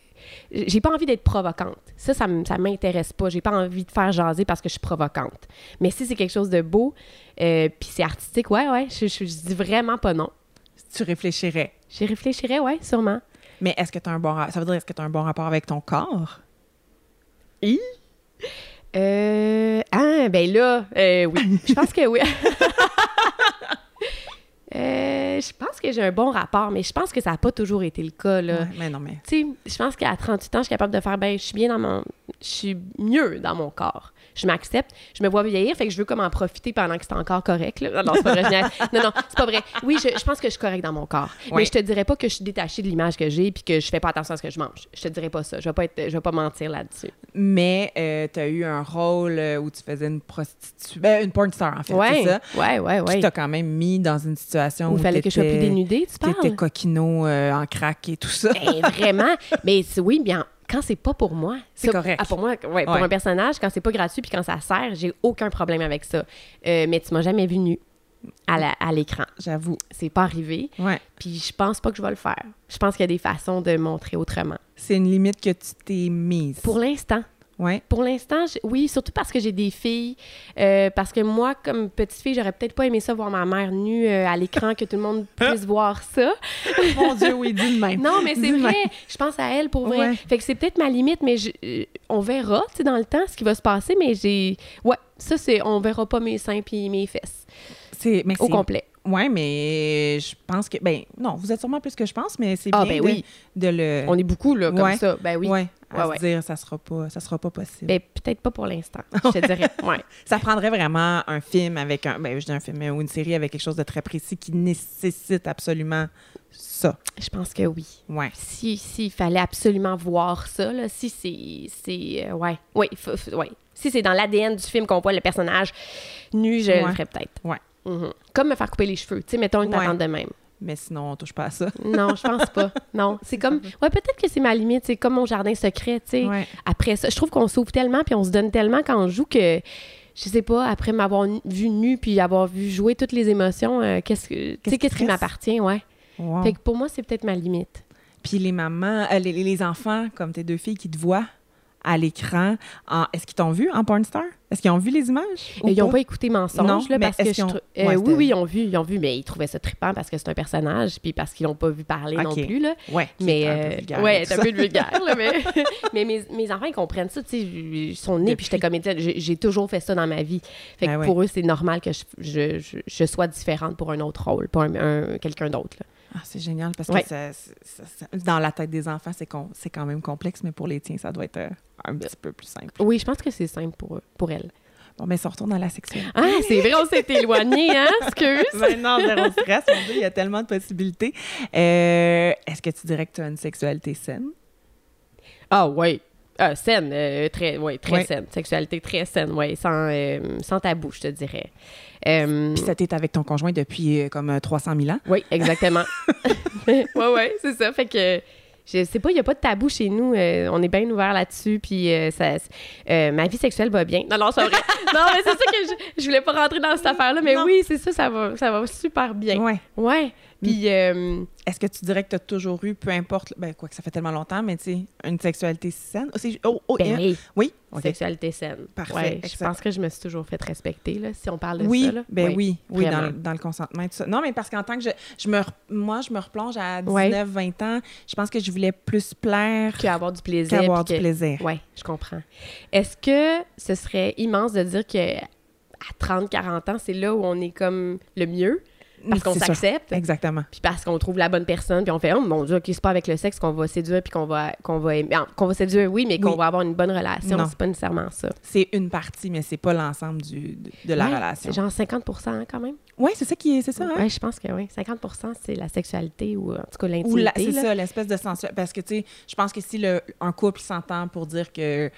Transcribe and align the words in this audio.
J'ai 0.52 0.80
pas 0.80 0.92
envie 0.92 1.06
d'être 1.06 1.22
provocante. 1.22 1.78
Ça, 1.96 2.14
ça, 2.14 2.26
ça 2.46 2.58
m'intéresse 2.58 3.12
pas. 3.12 3.28
J'ai 3.28 3.40
pas 3.40 3.50
envie 3.52 3.84
de 3.84 3.90
faire 3.90 4.10
jaser 4.12 4.44
parce 4.44 4.60
que 4.60 4.68
je 4.68 4.72
suis 4.74 4.80
provocante. 4.80 5.48
Mais 5.80 5.90
si 5.90 6.06
c'est 6.06 6.14
quelque 6.16 6.32
chose 6.32 6.50
de 6.50 6.60
beau 6.62 6.94
euh, 7.40 7.68
puis 7.68 7.88
c'est 7.92 8.02
artistique, 8.02 8.50
ouais, 8.50 8.68
ouais, 8.68 8.86
je, 8.90 9.06
je, 9.06 9.18
je 9.24 9.46
dis 9.48 9.54
vraiment 9.54 9.96
pas 9.98 10.12
non. 10.14 10.30
Tu 10.94 11.02
réfléchirais. 11.04 11.72
J'y 11.88 12.06
réfléchirais, 12.06 12.58
ouais, 12.58 12.78
sûrement. 12.82 13.20
Mais 13.60 13.74
est-ce 13.76 13.92
que 13.92 13.98
tu 13.98 14.08
as 14.08 14.12
un 14.12 14.18
bon 14.18 14.32
ra- 14.32 14.50
ça 14.50 14.58
veut 14.60 14.66
dire 14.66 14.74
est-ce 14.74 14.86
que 14.86 14.92
tu 14.92 15.00
as 15.02 15.04
un 15.04 15.10
bon 15.10 15.22
rapport 15.22 15.46
avec 15.46 15.66
ton 15.66 15.80
corps? 15.80 16.40
Euh. 18.96 19.82
Ah, 19.92 20.28
ben 20.28 20.52
là, 20.52 20.84
euh, 20.96 21.24
oui. 21.26 21.58
Je 21.68 21.74
pense 21.74 21.92
que 21.92 22.06
oui. 22.06 22.20
Euh, 24.74 25.40
je 25.40 25.52
pense 25.52 25.80
que 25.80 25.90
j'ai 25.90 26.02
un 26.02 26.12
bon 26.12 26.30
rapport, 26.30 26.70
mais 26.70 26.82
je 26.82 26.92
pense 26.92 27.12
que 27.12 27.20
ça 27.20 27.32
n'a 27.32 27.38
pas 27.38 27.50
toujours 27.50 27.82
été 27.82 28.02
le 28.02 28.10
cas, 28.10 28.40
là. 28.40 28.60
Ouais, 28.60 28.68
mais 28.78 28.90
non, 28.90 29.00
mais. 29.00 29.18
Tu 29.26 29.42
sais, 29.42 29.46
je 29.66 29.76
pense 29.76 29.96
qu'à 29.96 30.16
38 30.16 30.54
ans, 30.54 30.58
je 30.58 30.64
suis 30.64 30.70
capable 30.70 30.94
de 30.94 31.00
faire, 31.00 31.18
ben, 31.18 31.38
je 31.38 31.44
suis 31.44 31.54
bien 31.54 31.68
dans 31.68 31.78
mon. 31.78 32.04
Je 32.40 32.46
suis 32.46 32.76
mieux 32.98 33.40
dans 33.40 33.54
mon 33.54 33.70
corps. 33.70 34.12
Je 34.40 34.46
m'accepte, 34.46 34.90
je 35.16 35.22
me 35.22 35.28
vois 35.28 35.42
vieillir, 35.42 35.74
fait 35.76 35.86
que 35.86 35.92
je 35.92 35.98
veux 35.98 36.04
comme 36.04 36.20
en 36.20 36.30
profiter 36.30 36.72
pendant 36.72 36.96
que 36.96 37.04
c'est 37.04 37.14
encore 37.14 37.42
correct. 37.42 37.80
Là. 37.80 37.90
Non, 37.90 38.02
non, 38.04 38.12
c'est 38.16 38.22
pas 38.22 38.32
vrai. 38.32 38.44
je 38.44 38.48
niaise. 38.48 38.64
Non, 38.92 39.00
non, 39.04 39.12
c'est 39.28 39.36
pas 39.36 39.46
vrai. 39.46 39.60
Oui, 39.82 39.98
je, 40.02 40.08
je 40.18 40.24
pense 40.24 40.38
que 40.40 40.46
je 40.48 40.50
suis 40.52 40.58
correct 40.58 40.82
dans 40.82 40.92
mon 40.92 41.06
corps. 41.06 41.28
Oui. 41.46 41.58
Mais 41.58 41.64
je 41.64 41.70
te 41.72 41.78
dirais 41.78 42.04
pas 42.04 42.16
que 42.16 42.28
je 42.28 42.34
suis 42.34 42.44
détachée 42.44 42.82
de 42.82 42.88
l'image 42.88 43.16
que 43.16 43.28
j'ai 43.28 43.50
puis 43.52 43.62
que 43.62 43.80
je 43.80 43.88
fais 43.88 44.00
pas 44.00 44.08
attention 44.10 44.34
à 44.34 44.36
ce 44.36 44.42
que 44.42 44.50
je 44.50 44.58
mange. 44.58 44.88
Je 44.94 45.02
te 45.02 45.08
dirais 45.08 45.30
pas 45.30 45.42
ça. 45.42 45.60
Je 45.60 45.68
vais 45.68 45.72
pas, 45.72 45.84
être, 45.84 45.92
je 46.08 46.10
vais 46.12 46.20
pas 46.20 46.32
mentir 46.32 46.70
là-dessus. 46.70 47.10
Mais 47.34 47.92
tu 48.32 48.40
as 48.40 48.46
eu 48.48 48.64
un 48.64 48.82
rôle 48.82 49.38
euh, 49.38 49.58
où 49.58 49.70
tu 49.70 49.82
faisais 49.82 50.06
une 50.06 50.20
prostituée, 50.20 51.00
ben, 51.00 51.24
une 51.24 51.32
porn 51.32 51.52
star 51.52 51.78
en 51.78 51.82
fait, 51.82 51.94
Ouais, 51.94 52.22
c'est 52.22 52.28
ça? 52.28 52.40
ouais, 52.56 52.78
ouais, 52.78 52.96
Qui 52.98 53.02
ouais. 53.14 53.20
t'a 53.20 53.30
quand 53.30 53.48
même 53.48 53.66
mis 53.66 53.98
dans 53.98 54.18
une 54.18 54.36
situation 54.36 54.90
Il 54.92 54.94
où 54.94 55.02
fallait 55.02 55.20
que 55.22 55.30
je 55.30 55.34
sois 55.34 55.44
plus 55.44 55.58
dénudée, 55.58 56.06
tu 56.10 56.18
parles? 56.18 56.34
T'étais 56.40 56.54
coquino 56.56 57.26
euh, 57.26 57.52
en 57.52 57.66
crack 57.66 58.08
et 58.08 58.16
tout 58.16 58.28
ça. 58.28 58.52
Ben, 58.52 58.80
vraiment? 58.90 59.34
Mais 59.64 59.84
oui, 59.98 60.20
bien, 60.24 60.46
quand 60.70 60.82
c'est 60.82 60.96
pas 60.96 61.14
pour 61.14 61.34
moi. 61.34 61.58
C'est 61.74 61.90
correct. 61.90 62.20
ah, 62.22 62.26
pour 62.26 62.38
moi, 62.38 62.50
ouais, 62.50 62.84
pour 62.84 62.94
Ouais. 62.94 63.02
un 63.02 63.08
personnage, 63.08 63.58
quand 63.58 63.68
c'est 63.70 63.80
pas 63.80 63.92
gratuit 63.92 64.22
puis 64.22 64.30
quand 64.30 64.42
ça 64.42 64.60
sert, 64.60 64.94
j'ai 64.94 65.12
aucun 65.22 65.50
problème 65.50 65.80
avec 65.80 66.04
ça. 66.04 66.18
Euh, 66.66 66.86
mais 66.88 67.00
tu 67.00 67.12
m'as 67.14 67.22
jamais 67.22 67.46
vu 67.46 67.58
nu 67.58 67.78
à 68.46 68.92
l'écran. 68.92 69.24
J'avoue. 69.38 69.78
C'est 69.90 70.10
pas 70.10 70.22
arrivé. 70.24 70.70
Ouais. 70.78 71.00
Puis 71.18 71.38
je 71.38 71.52
pense 71.54 71.80
pas 71.80 71.90
que 71.90 71.96
je 71.96 72.02
vais 72.02 72.10
le 72.10 72.16
faire. 72.16 72.42
Je 72.68 72.76
pense 72.76 72.94
qu'il 72.96 73.02
y 73.02 73.04
a 73.04 73.06
des 73.08 73.18
façons 73.18 73.60
de 73.62 73.76
montrer 73.76 74.16
autrement. 74.16 74.58
C'est 74.76 74.96
une 74.96 75.10
limite 75.10 75.40
que 75.40 75.50
tu 75.50 75.72
t'es 75.84 76.08
mise. 76.10 76.60
Pour 76.60 76.78
l'instant. 76.78 77.22
Ouais. 77.60 77.82
Pour 77.90 78.02
l'instant, 78.02 78.46
oui, 78.62 78.88
surtout 78.88 79.12
parce 79.12 79.30
que 79.30 79.38
j'ai 79.38 79.52
des 79.52 79.70
filles. 79.70 80.16
Euh, 80.58 80.88
parce 80.90 81.12
que 81.12 81.20
moi, 81.20 81.54
comme 81.54 81.90
petite 81.90 82.20
fille, 82.22 82.34
j'aurais 82.34 82.52
peut-être 82.52 82.72
pas 82.72 82.86
aimé 82.86 83.00
ça 83.00 83.12
voir 83.12 83.28
ma 83.30 83.44
mère 83.44 83.70
nue 83.70 84.06
euh, 84.08 84.26
à 84.26 84.34
l'écran, 84.36 84.74
que 84.74 84.86
tout 84.86 84.96
le 84.96 85.02
monde 85.02 85.26
puisse 85.36 85.64
voir 85.66 86.02
ça. 86.02 86.32
Mon 86.96 87.14
Dieu, 87.14 87.34
oui, 87.34 87.52
dis 87.52 87.76
de 87.76 87.78
même. 87.80 88.00
Non, 88.00 88.22
mais 88.24 88.34
c'est 88.34 88.52
vrai. 88.52 88.74
Je 89.08 89.16
pense 89.16 89.38
à 89.38 89.50
elle 89.54 89.68
pour 89.68 89.86
vrai. 89.86 89.98
Ouais. 89.98 90.14
Fait 90.28 90.38
que 90.38 90.42
c'est 90.42 90.54
peut-être 90.54 90.78
ma 90.78 90.88
limite, 90.88 91.20
mais 91.22 91.36
je- 91.36 91.50
euh, 91.62 91.84
on 92.08 92.20
verra, 92.20 92.62
tu 92.70 92.78
sais, 92.78 92.82
dans 92.82 92.96
le 92.96 93.04
temps, 93.04 93.20
ce 93.30 93.36
qui 93.36 93.44
va 93.44 93.54
se 93.54 93.62
passer. 93.62 93.94
Mais 93.98 94.14
j'ai. 94.14 94.56
Ouais, 94.82 94.96
ça, 95.18 95.36
c'est. 95.36 95.60
On 95.62 95.80
verra 95.80 96.06
pas 96.06 96.18
mes 96.20 96.38
seins 96.38 96.62
puis 96.62 96.88
mes 96.88 97.06
fesses 97.06 97.46
C'est, 97.92 98.22
mais 98.24 98.34
au 98.40 98.46
complet. 98.48 98.84
Ouais, 99.06 99.28
mais 99.30 100.18
je 100.20 100.34
pense 100.46 100.68
que. 100.68 100.76
Ben, 100.82 101.02
non, 101.18 101.34
vous 101.34 101.50
êtes 101.50 101.58
sûrement 101.58 101.80
plus 101.80 101.94
que 101.94 102.04
je 102.04 102.12
pense, 102.12 102.38
mais 102.38 102.54
c'est 102.56 102.68
Ah, 102.72 102.84
bien 102.84 102.94
ben 102.96 103.00
de, 103.00 103.04
oui. 103.06 103.24
de 103.56 103.68
le. 103.68 104.04
On 104.08 104.16
est 104.18 104.22
beaucoup, 104.22 104.54
là, 104.54 104.70
comme 104.70 104.80
Ouais. 104.82 104.96
ça. 104.96 105.16
Ben 105.20 105.36
oui. 105.38 105.48
Ouais, 105.48 105.66
à 105.90 106.06
Ouais, 106.06 106.16
se 106.16 106.20
dire, 106.20 106.42
ça 106.42 106.54
sera 106.54 106.76
pas, 106.76 107.08
ça 107.08 107.18
sera 107.20 107.38
pas 107.38 107.50
possible. 107.50 107.86
Ben, 107.86 107.98
peut-être 108.00 108.40
pas 108.40 108.50
pour 108.50 108.66
l'instant, 108.66 109.00
je 109.24 109.30
te 109.30 109.38
dirais. 109.46 109.70
Ouais. 109.82 110.04
ça 110.26 110.38
prendrait 110.38 110.68
vraiment 110.68 111.22
un 111.26 111.40
film 111.40 111.78
avec 111.78 112.04
un. 112.04 112.18
Ben, 112.18 112.38
je 112.38 112.44
dis 112.44 112.52
un 112.52 112.60
film 112.60 112.82
ou 112.94 113.00
une 113.00 113.08
série 113.08 113.34
avec 113.34 113.52
quelque 113.52 113.62
chose 113.62 113.76
de 113.76 113.82
très 113.84 114.02
précis 114.02 114.36
qui 114.36 114.52
nécessite 114.52 115.46
absolument 115.46 116.06
ça. 116.50 116.98
Je 117.18 117.28
pense 117.30 117.54
que 117.54 117.62
oui. 117.62 117.86
Ouais. 118.08 118.30
Si 118.34 118.76
s'il 118.76 119.10
fallait 119.10 119.40
absolument 119.40 119.96
voir 119.96 120.46
ça, 120.46 120.72
là, 120.72 120.88
si 120.90 121.08
c'est. 121.08 121.70
c'est 121.84 122.26
euh, 122.28 122.32
ouais. 122.34 122.58
Oui, 122.74 122.88
ouais. 123.32 123.50
Si 123.72 123.90
c'est 123.90 124.02
dans 124.02 124.12
l'ADN 124.12 124.56
du 124.56 124.62
film 124.62 124.86
qu'on 124.86 125.00
voit 125.00 125.14
le 125.14 125.20
personnage 125.22 125.72
nu, 126.34 126.60
je 126.60 126.70
le 126.72 126.92
ferais 126.92 127.06
peut-être. 127.06 127.30
Ouais. 127.44 127.56
Mhm. 127.84 128.12
Comme 128.32 128.48
me 128.48 128.54
faire 128.54 128.70
couper 128.70 128.86
les 128.86 128.96
cheveux. 128.96 129.22
Tu 129.22 129.30
sais, 129.32 129.38
mettons 129.38 129.62
une 129.62 129.70
Ouais. 129.72 129.78
patente 129.78 129.98
de 129.98 130.06
même. 130.06 130.28
mais 130.62 130.76
sinon, 130.76 131.12
on 131.12 131.16
touche 131.16 131.32
pas 131.32 131.44
à 131.46 131.50
ça. 131.50 131.66
Non, 131.84 132.14
je 132.14 132.22
pense 132.22 132.50
pas. 132.50 132.70
Non, 132.92 133.18
c'est 133.22 133.38
comme... 133.38 133.60
Ouais, 133.82 133.88
peut-être 133.88 134.16
que 134.20 134.28
c'est 134.28 134.40
ma 134.40 134.54
limite. 134.54 134.84
C'est 134.84 134.96
comme 134.96 135.14
mon 135.14 135.24
jardin 135.24 135.54
secret, 135.54 136.00
tu 136.00 136.10
sais. 136.10 136.26
Ouais. 136.26 136.46
Après 136.66 136.96
ça, 136.96 137.08
je 137.08 137.16
trouve 137.16 137.30
qu'on 137.30 137.48
s'ouvre 137.48 137.72
tellement 137.72 138.02
puis 138.04 138.14
on 138.14 138.24
se 138.24 138.30
donne 138.30 138.50
tellement 138.50 138.80
quand 138.84 139.02
on 139.02 139.08
joue 139.08 139.24
que... 139.24 139.60
Je 140.14 140.28
sais 140.28 140.42
pas, 140.42 140.66
après 140.66 140.92
m'avoir 140.92 141.26
vu 141.46 141.70
nu 141.70 141.96
puis 141.96 142.20
avoir 142.20 142.46
vu 142.46 142.68
jouer 142.68 142.94
toutes 142.94 143.12
les 143.12 143.28
émotions, 143.30 143.80
euh, 143.80 144.00
qu'est-ce 144.04 144.28
que... 144.28 144.56
Tu 144.56 144.70
sais, 144.70 144.76
Qu'est-ce 144.76 144.96
qui 144.96 145.04
m'appartient, 145.06 145.60
ouais. 145.60 145.82
Wow. 146.18 146.42
Fait 146.42 146.52
que 146.52 146.58
pour 146.58 146.76
moi, 146.76 146.88
c'est 146.90 147.02
peut-être 147.02 147.24
ma 147.24 147.34
limite. 147.34 147.84
Puis 148.22 148.38
les 148.38 148.52
mamans, 148.52 149.06
euh, 149.10 149.18
les, 149.18 149.32
les 149.32 149.62
enfants, 149.62 150.08
comme 150.14 150.32
tes 150.32 150.44
deux 150.44 150.58
filles 150.58 150.76
qui 150.76 150.90
te 150.90 150.98
voient 150.98 151.24
à 151.84 151.96
l'écran, 151.98 152.56
en- 152.88 153.06
est-ce 153.12 153.26
qu'ils 153.26 153.34
t'ont 153.36 153.50
vu 153.52 153.70
en 153.72 153.84
porn 153.84 154.04
star? 154.04 154.22
Est-ce 154.50 154.62
qu'ils 154.62 154.70
ont 154.72 154.78
vu 154.78 154.90
les 154.90 155.08
images? 155.08 155.24
ou 155.62 155.68
Ils 155.68 155.78
n'ont 155.78 155.90
pas? 155.90 156.00
écouté 156.00 156.28
mensonge, 156.28 156.66
Non, 156.66 156.80
là, 156.90 156.98
parce 156.98 157.16
que 157.18 157.32
je 157.32 157.40
euh, 157.42 157.86
Ouais, 157.86 157.94
oui, 157.96 158.14
oui, 158.16 158.26
ils 158.28 158.34
ont 158.34 158.44
vu, 158.44 158.60
ils 158.62 158.76
ont 158.76 158.82
vu, 158.82 158.98
mais 158.98 159.16
ils 159.16 159.22
trouvaient 159.22 159.46
ça 159.46 159.60
trippant 159.60 159.94
parce 159.94 160.10
que 160.10 160.18
c'est 160.18 160.28
un 160.28 160.34
personnage, 160.34 160.98
puis 161.00 161.12
parce 161.12 161.32
qu'ils 161.32 161.44
l'ont 161.46 161.54
pas 161.54 161.68
vu 161.70 161.84
parler 161.84 162.16
non 162.16 162.34
plus, 162.34 162.58
là. 162.58 162.74
Ouais. 162.90 163.08
Mais, 163.20 163.42
est 163.42 163.48
un 163.48 163.54
peu 163.56 163.62
euh, 163.62 163.76
vulgaire 163.76 164.02
ouais, 164.02 164.22
c'est 164.26 164.34
un 164.40 164.42
peu 164.42 164.50
vulgaire, 164.50 165.00
là, 165.06 165.14
mais, 165.16 165.30
mais 165.94 166.04
mes, 166.04 166.24
mes 166.32 166.50
enfants, 166.52 166.64
ils 166.66 166.74
comprennent 166.74 167.10
ça, 167.10 167.22
tu 167.22 167.28
sais, 167.30 167.38
ils 167.40 167.96
sont 167.96 168.18
nés, 168.18 168.34
puis 168.34 168.44
j'étais 168.46 168.58
comédienne, 168.58 168.98
j'ai 168.98 169.36
toujours 169.36 169.70
fait 169.70 169.80
ça 169.80 169.94
dans 169.94 170.06
ma 170.06 170.22
vie. 170.24 170.40
Fait 170.78 170.86
que 170.86 170.90
Ben 170.92 170.98
ouais. 170.98 171.06
pour 171.06 171.22
eux, 171.22 171.26
c'est 171.32 171.42
normal 171.42 171.80
que 171.80 171.92
je, 171.92 172.02
je, 172.18 172.58
je, 172.58 172.78
je 172.86 173.04
sois 173.04 173.28
différente 173.28 173.76
pour 173.76 173.92
un 173.92 174.00
autre 174.00 174.28
rôle, 174.28 174.48
pour 174.48 174.62
un, 174.62 174.74
un- 174.74 175.18
quelqu'un 175.18 175.48
d'autre. 175.48 175.76
Ah, 176.14 176.18
c'est 176.24 176.40
génial 176.40 176.72
parce 176.76 176.88
que 176.88 177.06
ça- 177.06 177.32
ça- 177.32 177.52
ça- 177.62 177.84
ça- 177.86 178.06
dans 178.24 178.38
la 178.40 178.50
tête 178.52 178.70
des 178.70 178.88
enfants, 178.88 179.12
c'est 179.12 179.70
quand 179.70 179.86
même 179.86 180.02
complexe, 180.02 180.42
mais 180.42 180.50
pour 180.52 180.66
les 180.66 180.80
tiens, 180.80 180.98
ça 180.98 181.12
doit 181.12 181.24
être 181.24 181.36
euh, 181.36 181.48
un 181.84 181.96
petit 181.96 182.16
peu 182.16 182.32
plus 182.32 182.46
simple. 182.48 182.72
Oui, 182.80 182.98
je 182.98 183.04
pense 183.04 183.18
que 183.18 183.30
c'est 183.30 183.46
simple 183.46 183.76
pour 183.76 183.96
eux, 183.96 184.02
pour 184.18 184.30
elles. 184.32 184.50
Bon, 184.98 185.06
mais 185.06 185.16
ça 185.16 185.28
retourne 185.28 185.52
à 185.52 185.58
la 185.58 185.68
sexualité. 185.70 186.10
Ah, 186.14 186.28
c'est 186.46 186.60
vrai, 186.60 186.74
on 186.74 186.84
s'est 186.84 187.06
éloigné, 187.08 187.70
hein, 187.76 187.86
excuse. 188.06 188.44
Ben 188.60 188.82
non, 188.82 188.98
zéro 189.00 189.30
stress, 189.30 189.64
mon 189.68 189.84
Dieu, 189.86 189.94
il 189.94 190.00
y 190.00 190.04
a 190.04 190.10
tellement 190.10 190.42
de 190.42 190.46
possibilités. 190.48 191.14
Euh, 191.54 192.32
Est-ce 192.46 192.60
que 192.60 192.70
tu 192.70 192.86
dirais 192.86 193.06
que 193.06 193.12
tu 193.12 193.20
as 193.22 193.28
une 193.28 193.36
sexualité 193.36 193.94
saine? 193.94 194.30
Ah 195.48 195.68
oui. 195.68 196.02
Ah, 196.42 196.56
saine, 196.56 196.90
euh, 196.92 197.28
très, 197.28 197.58
ouais, 197.58 197.76
très 197.78 197.92
Ouais. 197.92 198.04
saine. 198.04 198.24
Sexualité 198.30 198.80
très 198.80 199.04
saine, 199.04 199.30
oui, 199.34 199.54
sans, 199.56 199.88
euh, 199.90 200.18
sans 200.42 200.58
tabou, 200.58 200.90
je 200.90 201.00
te 201.00 201.08
dirais. 201.08 201.50
Euh, 202.08 202.54
Puis 202.54 202.64
ça 202.64 202.74
t'est 202.74 202.92
avec 202.94 203.12
ton 203.12 203.22
conjoint 203.22 203.52
depuis 203.52 204.08
comme 204.10 204.30
euh, 204.30 204.40
300 204.40 204.72
000 204.80 204.90
ans? 204.96 205.00
oui, 205.06 205.22
exactement. 205.30 205.82
oui, 206.66 206.84
oui, 206.96 207.22
c'est 207.42 207.52
ça. 207.54 207.72
Fait 207.72 207.84
que 207.84 208.20
je 208.72 208.84
sais 208.84 209.00
pas, 209.00 209.10
il 209.10 209.14
n'y 209.14 209.20
a 209.20 209.24
pas 209.24 209.34
de 209.34 209.38
tabou 209.40 209.68
chez 209.68 209.88
nous. 209.88 210.14
euh, 210.14 210.48
on 210.52 210.62
est 210.62 210.68
bien 210.68 210.88
ouvert 210.88 211.12
là-dessus. 211.12 211.58
Puis 211.60 211.92
euh, 211.92 212.10
ça, 212.10 212.36
euh, 212.88 213.10
ma 213.12 213.26
vie 213.26 213.36
sexuelle 213.36 213.68
va 213.70 213.84
bien. 213.84 214.02
Non, 214.10 214.16
non, 214.16 214.30
c'est 214.32 214.42
vrai. 214.42 214.52
non, 214.94 215.00
mais 215.12 215.20
c'est 215.24 215.30
ça 215.30 215.36
que 215.36 215.56
je, 215.96 216.02
je 216.02 216.06
voulais 216.06 216.20
pas 216.20 216.32
rentrer 216.32 216.60
dans 216.60 216.76
cette 216.76 216.86
affaire-là. 216.86 217.20
Mais 217.22 217.34
Non. 217.34 217.44
oui, 217.44 217.62
c'est 217.66 217.78
ça, 217.78 217.90
ça 217.92 218.08
va, 218.08 218.36
ça 218.36 218.50
va 218.52 218.66
super 218.66 219.14
bien. 219.14 219.38
Ouais. 219.42 219.56
Ouais. 219.76 220.12
Puis, 220.42 220.68
euh, 220.70 221.24
Est-ce 221.46 221.60
que 221.60 221.66
tu 221.66 221.84
dirais 221.84 222.02
que 222.04 222.10
tu 222.10 222.16
as 222.16 222.20
toujours 222.20 222.62
eu, 222.64 222.74
peu 222.74 222.90
importe, 222.90 223.34
ben 223.36 223.52
quoi 223.54 223.68
que 223.68 223.74
ça 223.74 223.82
fait 223.82 223.90
tellement 223.90 224.10
longtemps, 224.10 224.42
mais 224.42 224.56
tu 224.56 224.64
sais, 224.64 224.78
une 225.04 225.18
sexualité 225.20 225.70
saine? 225.70 226.10
Oh, 226.14 226.18
oh, 226.44 226.60
oh, 226.68 226.76
ben 226.78 226.96
oui, 226.98 227.16
Oui, 227.36 227.52
c'est- 227.76 227.82
sexualité 227.82 228.30
saine. 228.32 228.66
Parfait, 228.74 228.94
Ouais, 228.94 229.20
je 229.24 229.36
pense 229.36 229.60
que 229.60 229.70
je 229.70 229.80
me 229.80 229.88
suis 229.88 230.00
toujours 230.00 230.24
fait 230.26 230.42
respecter, 230.42 230.94
là, 230.94 231.08
si 231.12 231.28
on 231.28 231.36
parle 231.38 231.58
de 231.58 231.66
oui, 231.66 231.84
ça. 231.86 231.92
Là. 231.92 232.04
ben 232.08 232.32
oui, 232.36 232.56
oui, 232.70 232.84
dans, 232.88 233.02
le- 233.02 233.12
dans 233.12 233.32
le 233.32 233.38
consentement 233.38 233.82
et 233.82 233.88
tout 233.88 233.96
ça. 233.96 234.06
Non, 234.06 234.20
mais 234.22 234.32
parce 234.32 234.48
qu'en 234.48 234.62
tant 234.62 234.76
que 234.76 234.82
je, 234.84 234.90
je 235.18 235.28
me, 235.28 235.38
re- 235.40 235.48
moi, 235.68 236.00
je 236.00 236.12
me 236.12 236.18
replonge 236.20 236.56
à 236.56 236.80
19, 236.82 236.92
Ouais. 236.94 237.24
20 237.24 237.62
ans, 237.62 237.80
je 238.06 238.14
pense 238.14 238.30
que 238.30 238.40
je 238.40 238.50
voulais 238.50 238.72
plus 238.72 239.12
plaire 239.12 239.76
Qu'avoir 239.76 240.12
du 240.12 240.22
plaisir. 240.22 240.58
qu'avoir 240.60 240.84
du 240.84 240.94
que- 240.94 240.98
plaisir. 241.00 241.38
Oui, 241.42 241.60
je 241.76 241.82
comprends. 241.82 242.22
Est-ce 242.72 242.96
que 242.96 243.44
ce 243.58 243.74
serait 243.74 244.14
immense 244.16 244.52
de 244.52 244.62
dire 244.62 244.86
que 244.86 245.16
à 245.18 245.92
30, 245.98 246.28
40 246.30 246.68
ans, 246.68 246.76
c'est 246.78 246.92
là 246.94 247.14
où 247.14 247.24
on 247.24 247.40
est 247.40 247.50
comme 247.50 247.98
le 248.16 248.26
mieux? 248.26 248.62
Parce 249.08 249.22
qu'on 249.22 249.34
s'accepte, 249.34 249.92
Exactement. 249.92 250.42
puis 250.50 250.60
parce 250.60 250.84
qu'on 250.84 250.98
trouve 250.98 251.16
la 251.18 251.28
bonne 251.28 251.44
personne, 251.44 251.84
puis 251.84 251.90
on 251.90 251.98
fait 251.98 252.12
«Oh 252.14 252.20
mon 252.20 252.44
Dieu, 252.44 252.56
OK, 252.56 252.64
c'est 252.66 252.80
pas 252.80 252.90
avec 252.90 253.06
le 253.06 253.16
sexe 253.16 253.38
qu'on 253.38 253.52
va 253.52 253.66
séduire, 253.66 254.02
puis 254.02 254.10
qu'on 254.10 254.26
va, 254.26 254.52
qu'on 254.62 254.78
va 254.78 254.96
aimer. 254.96 255.10
Ah, 255.14 255.26
Qu'on 255.36 255.46
va 255.46 255.54
séduire, 255.54 255.90
oui, 255.90 256.04
mais 256.06 256.18
qu'on 256.18 256.32
Oui. 256.32 256.36
va 256.38 256.46
avoir 256.46 256.62
une 256.62 256.74
bonne 256.74 256.90
relation. 256.90 257.38
C'est 257.48 257.56
pas 257.58 257.66
nécessairement 257.66 258.10
ça. 258.10 258.28
C'est 258.42 258.68
une 258.72 258.90
partie, 258.90 259.30
mais 259.30 259.42
c'est 259.42 259.56
pas 259.56 259.72
l'ensemble 259.72 260.20
du, 260.22 260.56
de, 260.56 260.70
de 260.86 260.94
la 260.94 261.06
Ouais, 261.06 261.14
relation. 261.14 261.52
Genre 261.52 261.68
50% 261.70 262.28
hein, 262.28 262.44
quand 262.50 262.60
même. 262.60 262.74
Oui, 262.98 263.12
c'est 263.14 263.24
ça 263.24 263.34
qui 263.36 263.56
est, 263.58 263.62
c'est 263.62 263.72
ça. 263.72 263.84
hein? 263.84 263.94
Oui, 263.98 264.10
je 264.10 264.18
pense 264.18 264.38
que 264.38 264.52
oui. 264.52 264.68
50% 264.76 265.32
c'est 265.42 265.54
la 265.54 265.68
sexualité 265.68 266.36
ou 266.36 266.52
en 266.52 266.56
tout 266.56 266.78
cas 266.78 266.86
Ou 266.86 266.90
l'intimité. 267.16 267.52
c'est 267.52 267.52
ça, 267.52 267.74
l'espèce 267.74 268.06
de 268.06 268.16
sensuel. 268.18 268.52
Parce 268.54 268.72
que, 268.74 268.80
tu 268.82 268.96
sais, 268.98 269.04
je 269.26 269.34
pense 269.34 269.52
que 269.52 269.60
si 269.62 269.78
le, 269.78 270.02
un 270.20 270.32
couple 270.32 270.60
s'entend 270.60 271.08
pour 271.08 271.26
dire 271.26 271.50
que 271.52 271.90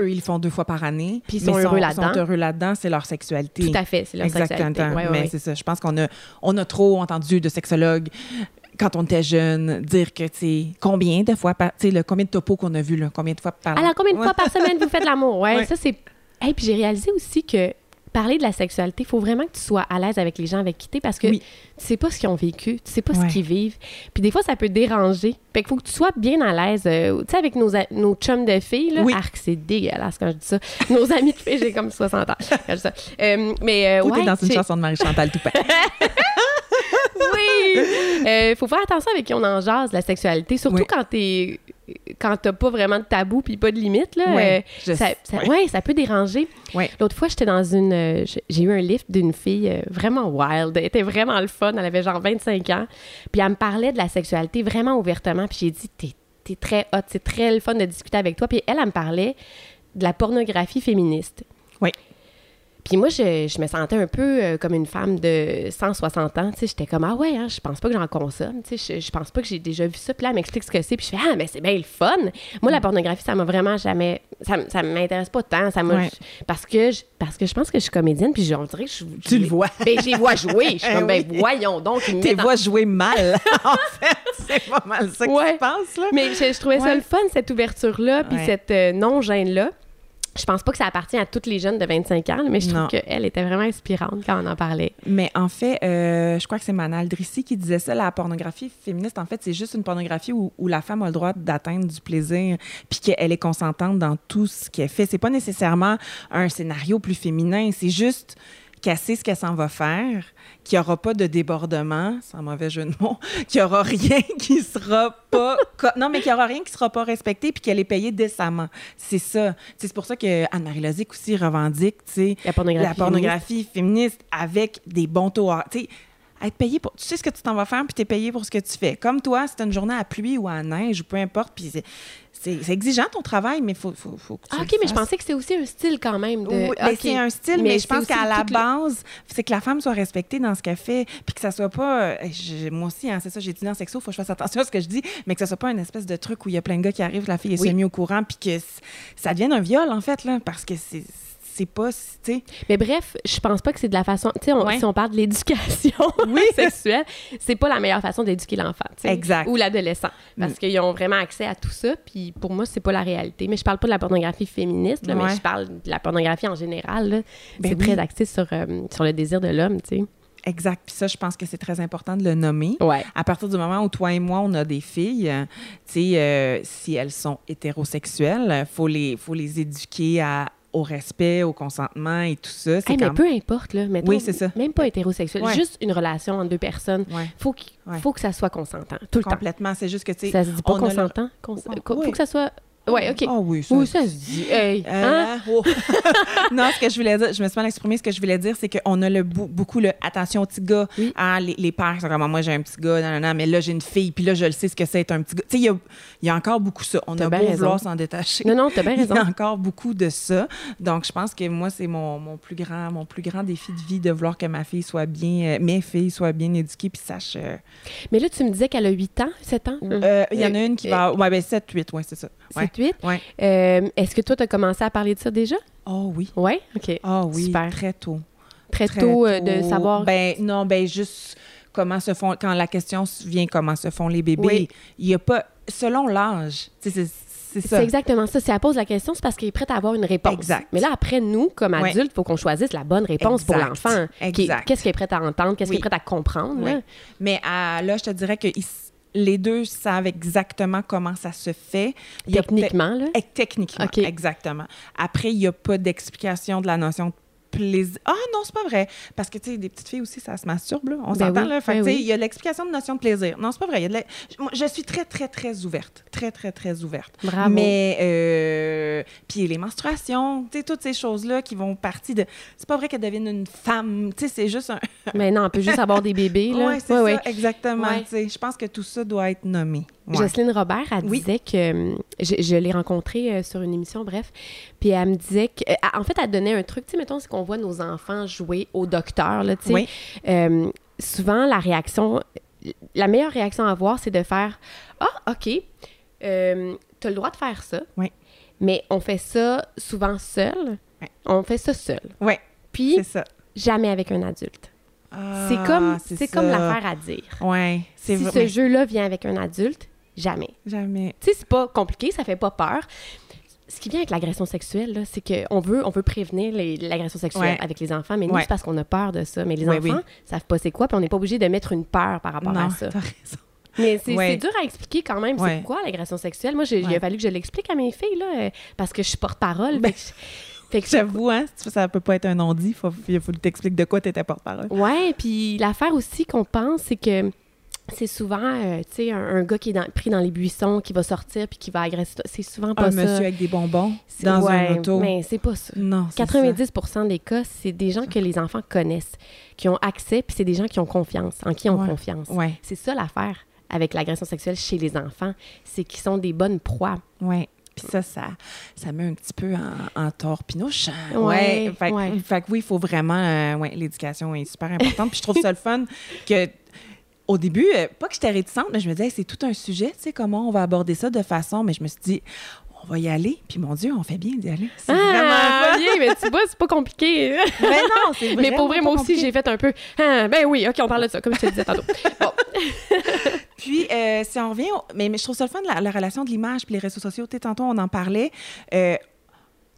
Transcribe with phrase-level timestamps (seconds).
[0.00, 2.12] eux, ils le font deux fois par année, Puis ils mais sont heureux là-dedans.
[2.12, 3.70] sont heureux là-dedans, c'est leur sexualité.
[3.70, 4.68] Tout à fait, c'est leur Exactement.
[4.68, 4.96] sexualité.
[4.96, 5.28] Ouais, mais ouais.
[5.30, 5.54] c'est ça.
[5.54, 6.08] Je pense qu'on a,
[6.42, 8.08] on a trop entendu de sexologues
[8.78, 12.24] quand on était jeune dire que, tu combien de fois, par, tu sais, le combien
[12.24, 14.50] de topos qu'on a vu, là, combien de fois par Alors, combien de fois par
[14.50, 15.38] semaine vous faites l'amour?
[15.40, 15.66] Ouais, Ouais.
[15.66, 15.94] ça, c'est.
[16.46, 17.72] Et puis j'ai réalisé aussi que
[18.12, 20.58] parler de la sexualité, il faut vraiment que tu sois à l'aise avec les gens
[20.58, 21.40] avec qui tu es parce que Oui.
[21.78, 23.28] tu sais pas ce qu'ils ont vécu, tu sais pas Ouais.
[23.28, 23.76] ce qu'ils vivent.
[24.14, 25.34] Puis des fois, ça peut déranger.
[25.54, 26.82] Fait qu'il faut que tu sois bien à l'aise.
[26.86, 29.02] euh, tu sais, avec nos, nos chums de filles, là.
[29.02, 29.12] Oui.
[29.14, 30.58] Arc, c'est dégueulasse quand je dis ça.
[30.90, 32.92] Nos amis de filles, j'ai comme 60 ans quand je dis ça.
[33.20, 35.50] Euh, mais euh, Ou t'es ouais, dans une chanson de Marie-Chantal Toupin.
[37.16, 37.80] oui!
[38.26, 40.56] Euh, faut faire attention avec qui on en jase, la sexualité.
[40.56, 40.84] Surtout Oui.
[40.88, 41.60] quand t'es
[42.18, 44.34] quand t'as pas vraiment de tabou puis pas de limite, là.
[44.34, 45.48] Ouais, euh, ça, Ouais.
[45.48, 46.48] ouais, ça peut déranger.
[47.00, 47.92] L'autre fois, j'étais dans une...
[47.92, 50.76] euh, j'ai- eu un lift d'une fille euh, vraiment wild.
[50.76, 51.72] Elle était vraiment le fun.
[51.76, 52.86] Elle avait genre 25 ans.
[53.32, 55.46] Puis elle me parlait de la sexualité vraiment ouvertement.
[55.48, 55.88] Puis j'ai dit,
[56.44, 56.98] t'es très hot.
[57.06, 58.48] C'est très le fun de discuter avec toi.
[58.48, 59.36] Puis elle, elle me parlait
[59.94, 61.44] de la pornographie féministe.
[61.80, 61.90] Oui.
[62.90, 66.50] Puis moi, je, je me sentais un peu euh, comme une femme de 160 ans.
[66.50, 68.62] Tu sais, j'étais comme, ah ouais, hein, je pense pas que j'en consomme.
[68.68, 70.12] Tu sais, je, je pense pas que j'ai déjà vu ça.
[70.12, 70.96] Puis là, elle m'explique ce que c'est.
[70.96, 72.10] Puis je fais, ah, mais c'est bien le fun.
[72.60, 72.74] Moi, Mm.
[72.74, 74.22] la pornographie, ça m'a vraiment jamais.
[74.42, 75.70] Ça, ça m'intéresse pas tant.
[75.70, 76.10] Ça Ouais.
[76.48, 78.32] parce, que je, parce que je pense que je suis comédienne.
[78.32, 79.04] Puis je- on dirait que je.
[79.28, 79.68] Tu le vois.
[79.84, 80.72] Ben, j'y vois jouer.
[80.72, 81.38] Je suis Eh comme, ben, oui.
[81.38, 82.06] voyons donc.
[82.08, 84.16] mettent en- voix jouer mal, en fait.
[84.48, 85.52] C'est pas mal ça qui Ouais.
[85.54, 86.06] se passe, là.
[86.12, 89.70] Mais je, je trouvais ça le fun, cette ouverture-là, puis cette euh, non-gêne-là.
[90.38, 92.70] Je pense pas que ça appartient à toutes les jeunes de 25 ans, mais je
[92.70, 94.92] trouve qu'elle était vraiment inspirante quand on en parlait.
[95.04, 97.94] Mais en fait, euh, je crois que c'est Manal Drissi qui disait ça.
[97.94, 101.12] La pornographie féministe, en fait, c'est juste une pornographie où, où la femme a le
[101.12, 102.58] droit d'atteindre du plaisir,
[102.88, 105.06] puis qu'elle est consentante dans tout ce qu'elle fait.
[105.06, 105.98] C'est pas nécessairement
[106.30, 107.70] un scénario plus féminin.
[107.72, 108.36] C'est juste
[108.80, 110.24] qu'elle sait ce qu'elle s'en va faire,
[110.64, 113.18] qu'il n'y aura pas de débordement, sans mauvais jeu de mots,
[113.48, 115.56] qu'il n'y aura rien qui sera pas...
[115.96, 118.68] Non, mais qu'il n'y aura rien qui sera pas respecté, puis qu'elle est payée décemment.
[118.96, 119.54] C'est ça.
[119.76, 122.88] C'est pour ça que Anne-Marie Lozic aussi revendique, tu sais, La pornographie.
[122.88, 125.50] la pornographie féministe avec des bons taux.
[125.50, 125.88] hor- Tu sais,
[126.42, 126.92] être payé pour.
[126.96, 128.58] Tu sais ce que tu t'en vas faire, puis tu es payé pour ce que
[128.58, 128.96] tu fais.
[128.96, 131.70] Comme toi, c'est une journée à pluie ou à neige, ou peu importe, puis
[132.40, 134.76] c'est- c'est c'est exigeant ton travail, mais il faut, faut, faut que tu Ah, OK,
[134.80, 136.44] mais je pensais que c'était aussi un style quand même.
[136.44, 136.48] De...
[136.48, 136.98] Oui, ben, OK.
[137.00, 139.80] c'est un style, mais, je c'est pense qu'à la le- base, c'est que la femme
[139.80, 142.02] soit respectée dans ce qu'elle fait, puis que ça soit pas.
[142.02, 144.30] euh, je- moi aussi, hein, c'est ça, j'ai étudié en sexo, faut que je fasse
[144.30, 146.46] attention à ce que je dis, mais que ça soit pas une espèce de truc
[146.46, 147.68] où il y a plein de gars qui arrivent, la fille est Oui.
[147.68, 148.64] semi au courant, puis que
[149.16, 151.04] ça devienne un viol, en fait, là, parce que c'est.
[151.60, 152.44] C'est pas, tu sais.
[152.68, 154.30] Mais bref, je pense pas que c'est de la façon.
[154.40, 154.78] Tu sais, Ouais.
[154.78, 156.06] si on parle de l'éducation
[156.54, 157.04] sexuelle,
[157.38, 158.84] c'est pas la meilleure façon d'éduquer l'enfant.
[158.96, 159.46] tu sais, Exact.
[159.48, 160.08] Ou l'adolescent.
[160.38, 160.56] Parce Mm.
[160.56, 161.94] qu'ils ont vraiment accès à tout ça.
[162.06, 163.46] Puis pour moi, c'est pas la réalité.
[163.48, 165.24] Mais je parle pas de la pornographie féministe, là, Ouais.
[165.28, 167.22] mais je parle de la pornographie en général.
[167.60, 167.86] Ben c'est oui.
[167.86, 170.04] très axé sur, euh, sur le désir de l'homme, tu sais.
[170.46, 170.80] Exact.
[170.86, 172.78] Puis ça, je pense que c'est très important de le nommer.
[172.80, 173.04] Ouais.
[173.14, 175.44] À partir du moment où toi et moi, on a des filles, euh,
[175.86, 181.42] tu sais, euh, si elles sont hétérosexuelles, faut les, faut les éduquer à, au respect,
[181.42, 182.80] au consentement et tout ça.
[182.80, 183.86] C'est Hey, mais peu importe, là.
[183.86, 184.50] mettons, Oui, c'est ça.
[184.56, 185.54] Même pas hétérosexuel, Ouais.
[185.54, 187.04] juste une relation entre deux personnes.
[187.10, 187.98] Ouais, Faut, qu'il- Ouais.
[187.98, 189.30] faut que ça soit consentant, tout le temps.
[189.30, 189.74] complètement.
[189.74, 190.30] C'est juste que, tu sais...
[190.30, 191.28] Ça se dit pas le- consentant?
[191.42, 192.52] Cons- Oh, Faut que ça soit...
[192.88, 193.24] Ouais, OK.
[193.28, 193.74] Ah oui, ça...
[193.74, 194.46] Ou ça se dit?
[194.50, 195.38] Hey, hein?
[195.46, 195.62] Euh, oh.
[196.52, 198.38] non, ce que je voulais dire, je me suis mal exprimée, ce que je voulais
[198.38, 200.88] dire, c'est qu'on a le, beaucoup le attention au petit gars.
[200.98, 201.12] Oui.
[201.14, 203.46] Ah, les, les pères sont comme moi, j'ai un petit gars, non, non, non, mais
[203.46, 205.36] là, j'ai une fille, puis là, je le sais ce que c'est être un petit
[205.36, 205.44] gars.
[205.48, 205.76] Tu sais, il y a,
[206.22, 207.00] il y a encore beaucoup ça.
[207.06, 207.52] On a beau raison.
[207.56, 208.44] vouloir s'en détacher.
[208.48, 209.14] Non, non, t'as bien Il y raison.
[209.16, 210.48] a encore beaucoup de ça.
[210.80, 213.88] Donc, je pense que moi, c'est mon, mon, plus grand, mon plus grand défi de
[213.88, 217.00] vie de vouloir que ma fille soit bien, euh, mes filles soient bien éduquées puis
[217.04, 217.36] sachent.
[217.36, 217.56] euh,
[218.10, 219.78] Mais là, tu me disais qu'elle a 8 ans, 7 ans?
[219.82, 221.12] Il y en a une qui va.
[221.14, 222.28] Ouais, ben 7, 8, ouais, c'est ça.
[222.56, 222.62] Ouais.
[222.74, 222.94] 7, 8.
[223.04, 223.20] Ouais.
[223.42, 225.56] Euh, Est-ce que toi, tu as commencé à parler de ça déjà?
[225.86, 226.30] Oh oui.
[226.36, 226.58] Oui?
[226.76, 226.98] OK.
[227.02, 227.70] Ah oui, Super.
[227.70, 228.18] très tôt.
[228.70, 230.04] Très, Très tôt, euh, de savoir.
[230.04, 231.36] Ben non, ben juste
[231.72, 234.42] comment se font quand la question vient comment se font les bébés.
[234.46, 234.68] Oui.
[234.98, 236.70] Il y a pas selon l'âge.
[236.80, 236.90] C'est
[237.52, 237.78] c'est ça.
[237.78, 238.38] c'est exactement ça.
[238.38, 240.34] Si elle pose la question, c'est parce qu'elle est prête à avoir une réponse.
[240.34, 240.68] Exact.
[240.72, 244.06] Mais là, après, nous, comme adultes, il faut qu'on choisisse la bonne réponse pour l'enfant.
[244.20, 245.56] Qu'est-ce qu'elle est prête à entendre?
[245.56, 245.76] Qu'est-ce Oui.
[245.80, 246.54] qu'elle est prête à comprendre?
[246.58, 246.70] Oui.
[246.74, 246.80] là?
[247.18, 248.46] Mais à- là, je te dirais que
[249.14, 251.94] les deux savent exactement comment ça se fait.
[252.26, 253.06] Il Techniquement, là?
[253.14, 254.66] Eh, Techniquement, exactement.
[254.96, 257.12] Après, il n'y a pas d'explication de la notion de
[257.50, 257.98] plaisir.
[258.04, 258.88] Ah non, c'est pas vrai.
[259.16, 260.96] Parce que, tu sais, des petites filles aussi, ça se masturbe, là.
[261.04, 261.60] On Ben s'entend, oui, là.
[261.60, 262.00] Fait ben tu sais, oui.
[262.02, 263.36] il y a l'explication de notion de plaisir.
[263.38, 263.78] Non, c'est pas vrai.
[263.80, 264.04] Il y a de la-
[264.38, 266.04] Moi, Je suis très, très, très ouverte.
[266.10, 267.12] Très, très, très ouverte.
[267.22, 267.50] Bravo.
[267.50, 272.24] Mais, euh, puis les menstruations, tu sais, toutes ces choses-là qui vont partir de...
[272.56, 274.10] C'est pas vrai qu'elle devienne une femme.
[274.16, 274.78] Tu sais, c'est juste un...
[275.14, 276.68] Mais non, on peut juste avoir des bébés, là.
[276.68, 277.18] Oui, c'est Ouais, ça, ouais.
[277.24, 277.88] exactement.
[277.88, 278.28] Ouais.
[278.28, 279.86] Je pense que tout ça doit être nommé.
[280.08, 281.20] Jocelyne Robert, elle Oui.
[281.20, 281.94] disait que.
[282.18, 284.32] Je, je l'ai rencontrée euh, sur une émission, bref.
[284.80, 285.70] Puis elle me disait que.
[285.70, 286.84] euh, en fait, elle donnait un truc.
[286.86, 289.72] Tu sais, mettons, c'est qu'on voit nos enfants jouer au docteur, là, tu sais.
[289.72, 289.88] Oui.
[290.28, 292.22] Euh, souvent, la réaction.
[292.94, 294.58] La meilleure réaction à avoir, c'est de faire
[295.00, 295.48] Ah, OK,
[296.22, 297.80] euh, tu as le droit de faire ça.
[297.96, 298.12] Oui.
[298.60, 300.76] Mais on fait ça souvent seul.
[301.00, 301.08] Ouais.
[301.24, 302.00] On fait ça seul.
[302.20, 302.34] Oui,
[302.72, 303.24] Puis, ça.
[303.56, 304.70] jamais avec un adulte.
[305.10, 307.24] Ah, c'est comme, c'est comme l'affaire à dire.
[307.40, 308.30] Ouais, Si vrai.
[308.30, 310.50] ce jeu-là vient avec un adulte, jamais.
[310.66, 311.14] Jamais.
[311.18, 312.80] Tu sais, c'est pas compliqué, ça fait pas peur.
[313.70, 316.52] Ce qui vient avec l'agression sexuelle, c'est qu'on veut, on veut prévenir
[316.82, 317.58] l'agression sexuelle Ouais.
[317.60, 318.42] avec les enfants, mais nous, Ouais.
[318.42, 319.44] c'est parce qu'on a peur de ça.
[319.44, 320.02] Mais les Ouais, enfants oui.
[320.24, 322.52] savent pas c'est quoi, puis on n'est pas obligé de mettre une peur par rapport
[322.52, 322.88] non, à ça.
[322.88, 323.36] t'as raison.
[323.78, 324.36] Mais c'est Ouais.
[324.36, 325.58] dur à expliquer quand même, Ouais.
[325.58, 326.56] c'est quoi l'agression sexuelle.
[326.56, 326.98] Moi, j'ai- il a Ouais.
[327.00, 329.78] fallu que je l'explique à mes filles, là, euh, parce que je suis porte-parole.
[329.78, 329.92] Ben,
[330.88, 332.74] J'avoue, hein, ça peut pas être un non-dit.
[332.74, 334.66] Faut, il faut que t'expliques de quoi t'étais porte-parole.
[334.70, 337.30] Ouais, puis l'affaire aussi qu'on pense, c'est que
[337.94, 340.80] c'est souvent, euh, tu sais, un, un gars qui est dans- pris dans les buissons,
[340.80, 342.16] qui va sortir puis qui va agresser.
[342.24, 342.96] C'est souvent pas Un ça.
[343.02, 345.00] monsieur avec des bonbons dans ouais, un auto.
[345.00, 345.72] Mais c'est pas ça.
[345.76, 346.72] Non, c'est 90
[347.08, 349.12] des cas, c'est des gens que les enfants connaissent,
[349.56, 351.88] qui ont accès, puis c'est des gens qui ont confiance, en qui ils ont Ouais.
[351.88, 352.26] confiance.
[352.28, 352.32] ça.
[352.34, 353.36] Ouais, C'est ça l'affaire
[353.68, 355.32] avec l'agression sexuelle chez les enfants,
[355.64, 356.96] c'est qu'ils sont des bonnes proies.
[357.20, 357.48] ouais.
[357.76, 358.24] Puis ça, ça,
[358.74, 360.88] ça met un petit peu en, en torpinouche.
[360.88, 361.18] hein.
[361.18, 363.14] Ouais, Fait, fait que oui, il faut vraiment...
[363.14, 365.10] euh, ouais, l'éducation est super importante.
[365.10, 365.84] Puis je trouve ça le fun
[366.26, 366.46] que...
[367.30, 369.52] Au début, euh, pas que j'étais réticente, mais je me disais, Hey, c'est tout un
[369.52, 371.62] sujet, tu sais, comment on va aborder ça de façon.
[371.62, 372.22] Mais je me suis dit,
[372.82, 373.38] on va y aller.
[373.48, 374.68] Puis mon Dieu, on fait bien d'y aller.
[374.78, 375.78] C'est vraiment Ah, fun.
[375.78, 377.36] bien, mais tu vois, c'est pas compliqué.
[377.60, 379.72] Mais non, c'est mais pour vrai, vraiment moi aussi, j'ai fait un peu.
[379.98, 381.82] Ah, ben oui, OK, on parle de ça, comme je te disais tantôt.
[382.20, 382.30] Bon.
[383.56, 385.90] Puis, euh, si on revient, au- mais, mais je trouve ça le fun, la, la
[385.90, 387.26] relation de l'image puis les réseaux sociaux.
[387.26, 388.30] Tu sais, tantôt, on en parlait.
[388.74, 388.96] Euh,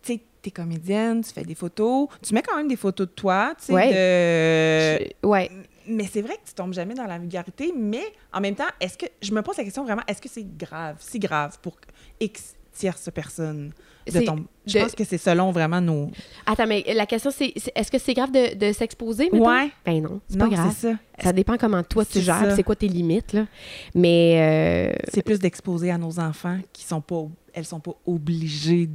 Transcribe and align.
tu 0.03 0.15
sais, 0.15 0.21
t'es 0.41 0.51
comédienne, 0.51 1.23
tu 1.25 1.33
fais 1.33 1.43
des 1.45 1.55
photos. 1.55 2.09
Tu 2.27 2.35
mets 2.35 2.43
quand 2.43 2.57
même 2.57 2.69
des 2.69 2.77
photos 2.77 3.07
de 3.09 3.13
toi, 3.13 3.53
tu 3.59 3.67
sais, 3.67 3.73
Ouais. 3.73 3.89
de- 3.89 5.05
Je- 5.23 5.27
ouais. 5.29 5.51
Mais 5.95 6.09
c'est 6.13 6.23
vrai 6.23 6.35
que 6.35 6.49
tu 6.49 6.55
tombes 6.55 6.73
jamais 6.75 6.95
dans 6.95 7.07
la 7.07 7.19
vulgarité, 7.19 7.73
mais 7.77 8.05
en 8.33 8.41
même 8.41 8.55
temps, 8.55 8.65
est-ce 8.81 8.97
que... 8.99 9.07
Je 9.21 9.33
me 9.33 9.43
pose 9.43 9.57
la 9.57 9.65
question 9.65 9.85
vraiment, 9.85 10.03
est-ce 10.09 10.21
que 10.23 10.29
c'est 10.29 10.47
grave, 10.57 10.97
si 11.01 11.19
grave 11.19 11.59
pour 11.61 11.77
X 12.21 12.55
tierce 12.73 13.09
personne 13.15 13.73
de 14.07 14.21
tomber? 14.21 14.45
Je 14.67 14.79
de- 14.79 14.83
pense 14.85 14.95
que 14.95 15.05
c'est 15.05 15.19
selon 15.19 15.51
vraiment 15.53 15.81
nos... 15.81 16.11
Attends, 16.47 16.67
mais 16.67 16.83
la 16.95 17.07
question, 17.07 17.31
c'est 17.31 17.53
est-ce 17.75 17.91
que 17.91 17.99
c'est 17.99 18.15
grave 18.15 18.33
de, 18.33 18.55
de 18.55 18.73
s'exposer? 18.73 19.29
mettons? 19.33 19.47
Ouais. 19.49 19.71
Ben 19.85 20.03
non, 20.03 20.21
c'est 20.29 20.39
pas 20.39 20.49
grave. 20.49 20.75
c'est 20.77 20.93
ça. 20.93 20.97
Ça 21.23 21.33
dépend 21.33 21.57
comment 21.59 21.83
toi 21.83 22.05
tu 22.05 22.21
gères, 22.21 22.55
c'est 22.57 22.63
quoi 22.63 22.77
tes 22.77 22.89
limites, 22.89 23.33
là. 23.35 23.47
Mais. 23.95 24.91
euh, 24.95 25.03
C'est 25.13 25.23
plus 25.23 25.39
d'exposer 25.39 25.91
à 25.91 25.99
nos 25.99 26.19
enfants 26.19 26.59
qui 26.73 26.85
sont 26.85 27.01
pas... 27.01 27.25
Elles 27.55 27.67
sont 27.67 27.81
pas 27.81 27.93
obligées 28.07 28.89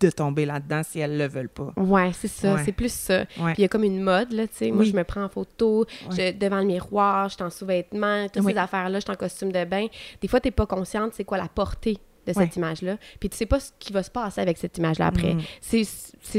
de 0.00 0.10
tomber 0.10 0.44
là-dedans 0.46 0.82
si 0.88 1.00
elles 1.00 1.16
le 1.18 1.26
veulent 1.26 1.48
pas. 1.48 1.72
Ouais, 1.76 2.10
c'est 2.12 2.28
ça, 2.28 2.54
Ouais. 2.54 2.62
c'est 2.64 2.72
plus 2.72 2.92
ça. 2.92 3.24
Puis 3.26 3.42
il 3.58 3.60
y 3.62 3.64
a 3.64 3.68
comme 3.68 3.84
une 3.84 4.00
mode, 4.02 4.32
là, 4.32 4.46
tu 4.46 4.54
sais. 4.56 4.70
Moi, 4.70 4.80
Oui. 4.84 4.90
je 4.90 4.96
me 4.96 5.04
prends 5.04 5.24
en 5.24 5.28
photo, 5.28 5.86
je- 6.10 6.32
devant 6.36 6.58
le 6.58 6.64
miroir, 6.66 7.28
je 7.28 7.34
suis 7.34 7.42
en 7.42 7.50
sous-vêtements, 7.50 8.28
toutes 8.28 8.44
Oui. 8.44 8.52
ces 8.52 8.58
affaires-là, 8.58 8.98
je 8.98 9.04
suis 9.04 9.10
en 9.12 9.16
costume 9.16 9.52
de 9.52 9.64
bain. 9.64 9.86
Des 10.20 10.28
fois, 10.28 10.40
tu 10.40 10.48
n'es 10.48 10.52
pas 10.52 10.66
consciente 10.66 11.12
c'est 11.14 11.24
quoi 11.24 11.38
la 11.38 11.48
portée 11.48 11.98
de 12.26 12.32
cette 12.34 12.36
Ouais. 12.36 12.50
image-là. 12.56 12.98
Puis 13.18 13.30
tu 13.30 13.36
sais 13.38 13.46
pas 13.46 13.58
ce 13.58 13.70
qui 13.78 13.90
va 13.92 14.02
se 14.02 14.10
passer 14.10 14.40
avec 14.42 14.58
cette 14.58 14.76
image-là 14.76 15.06
après. 15.06 15.34
Mm. 15.34 15.40
C'est 15.62 15.84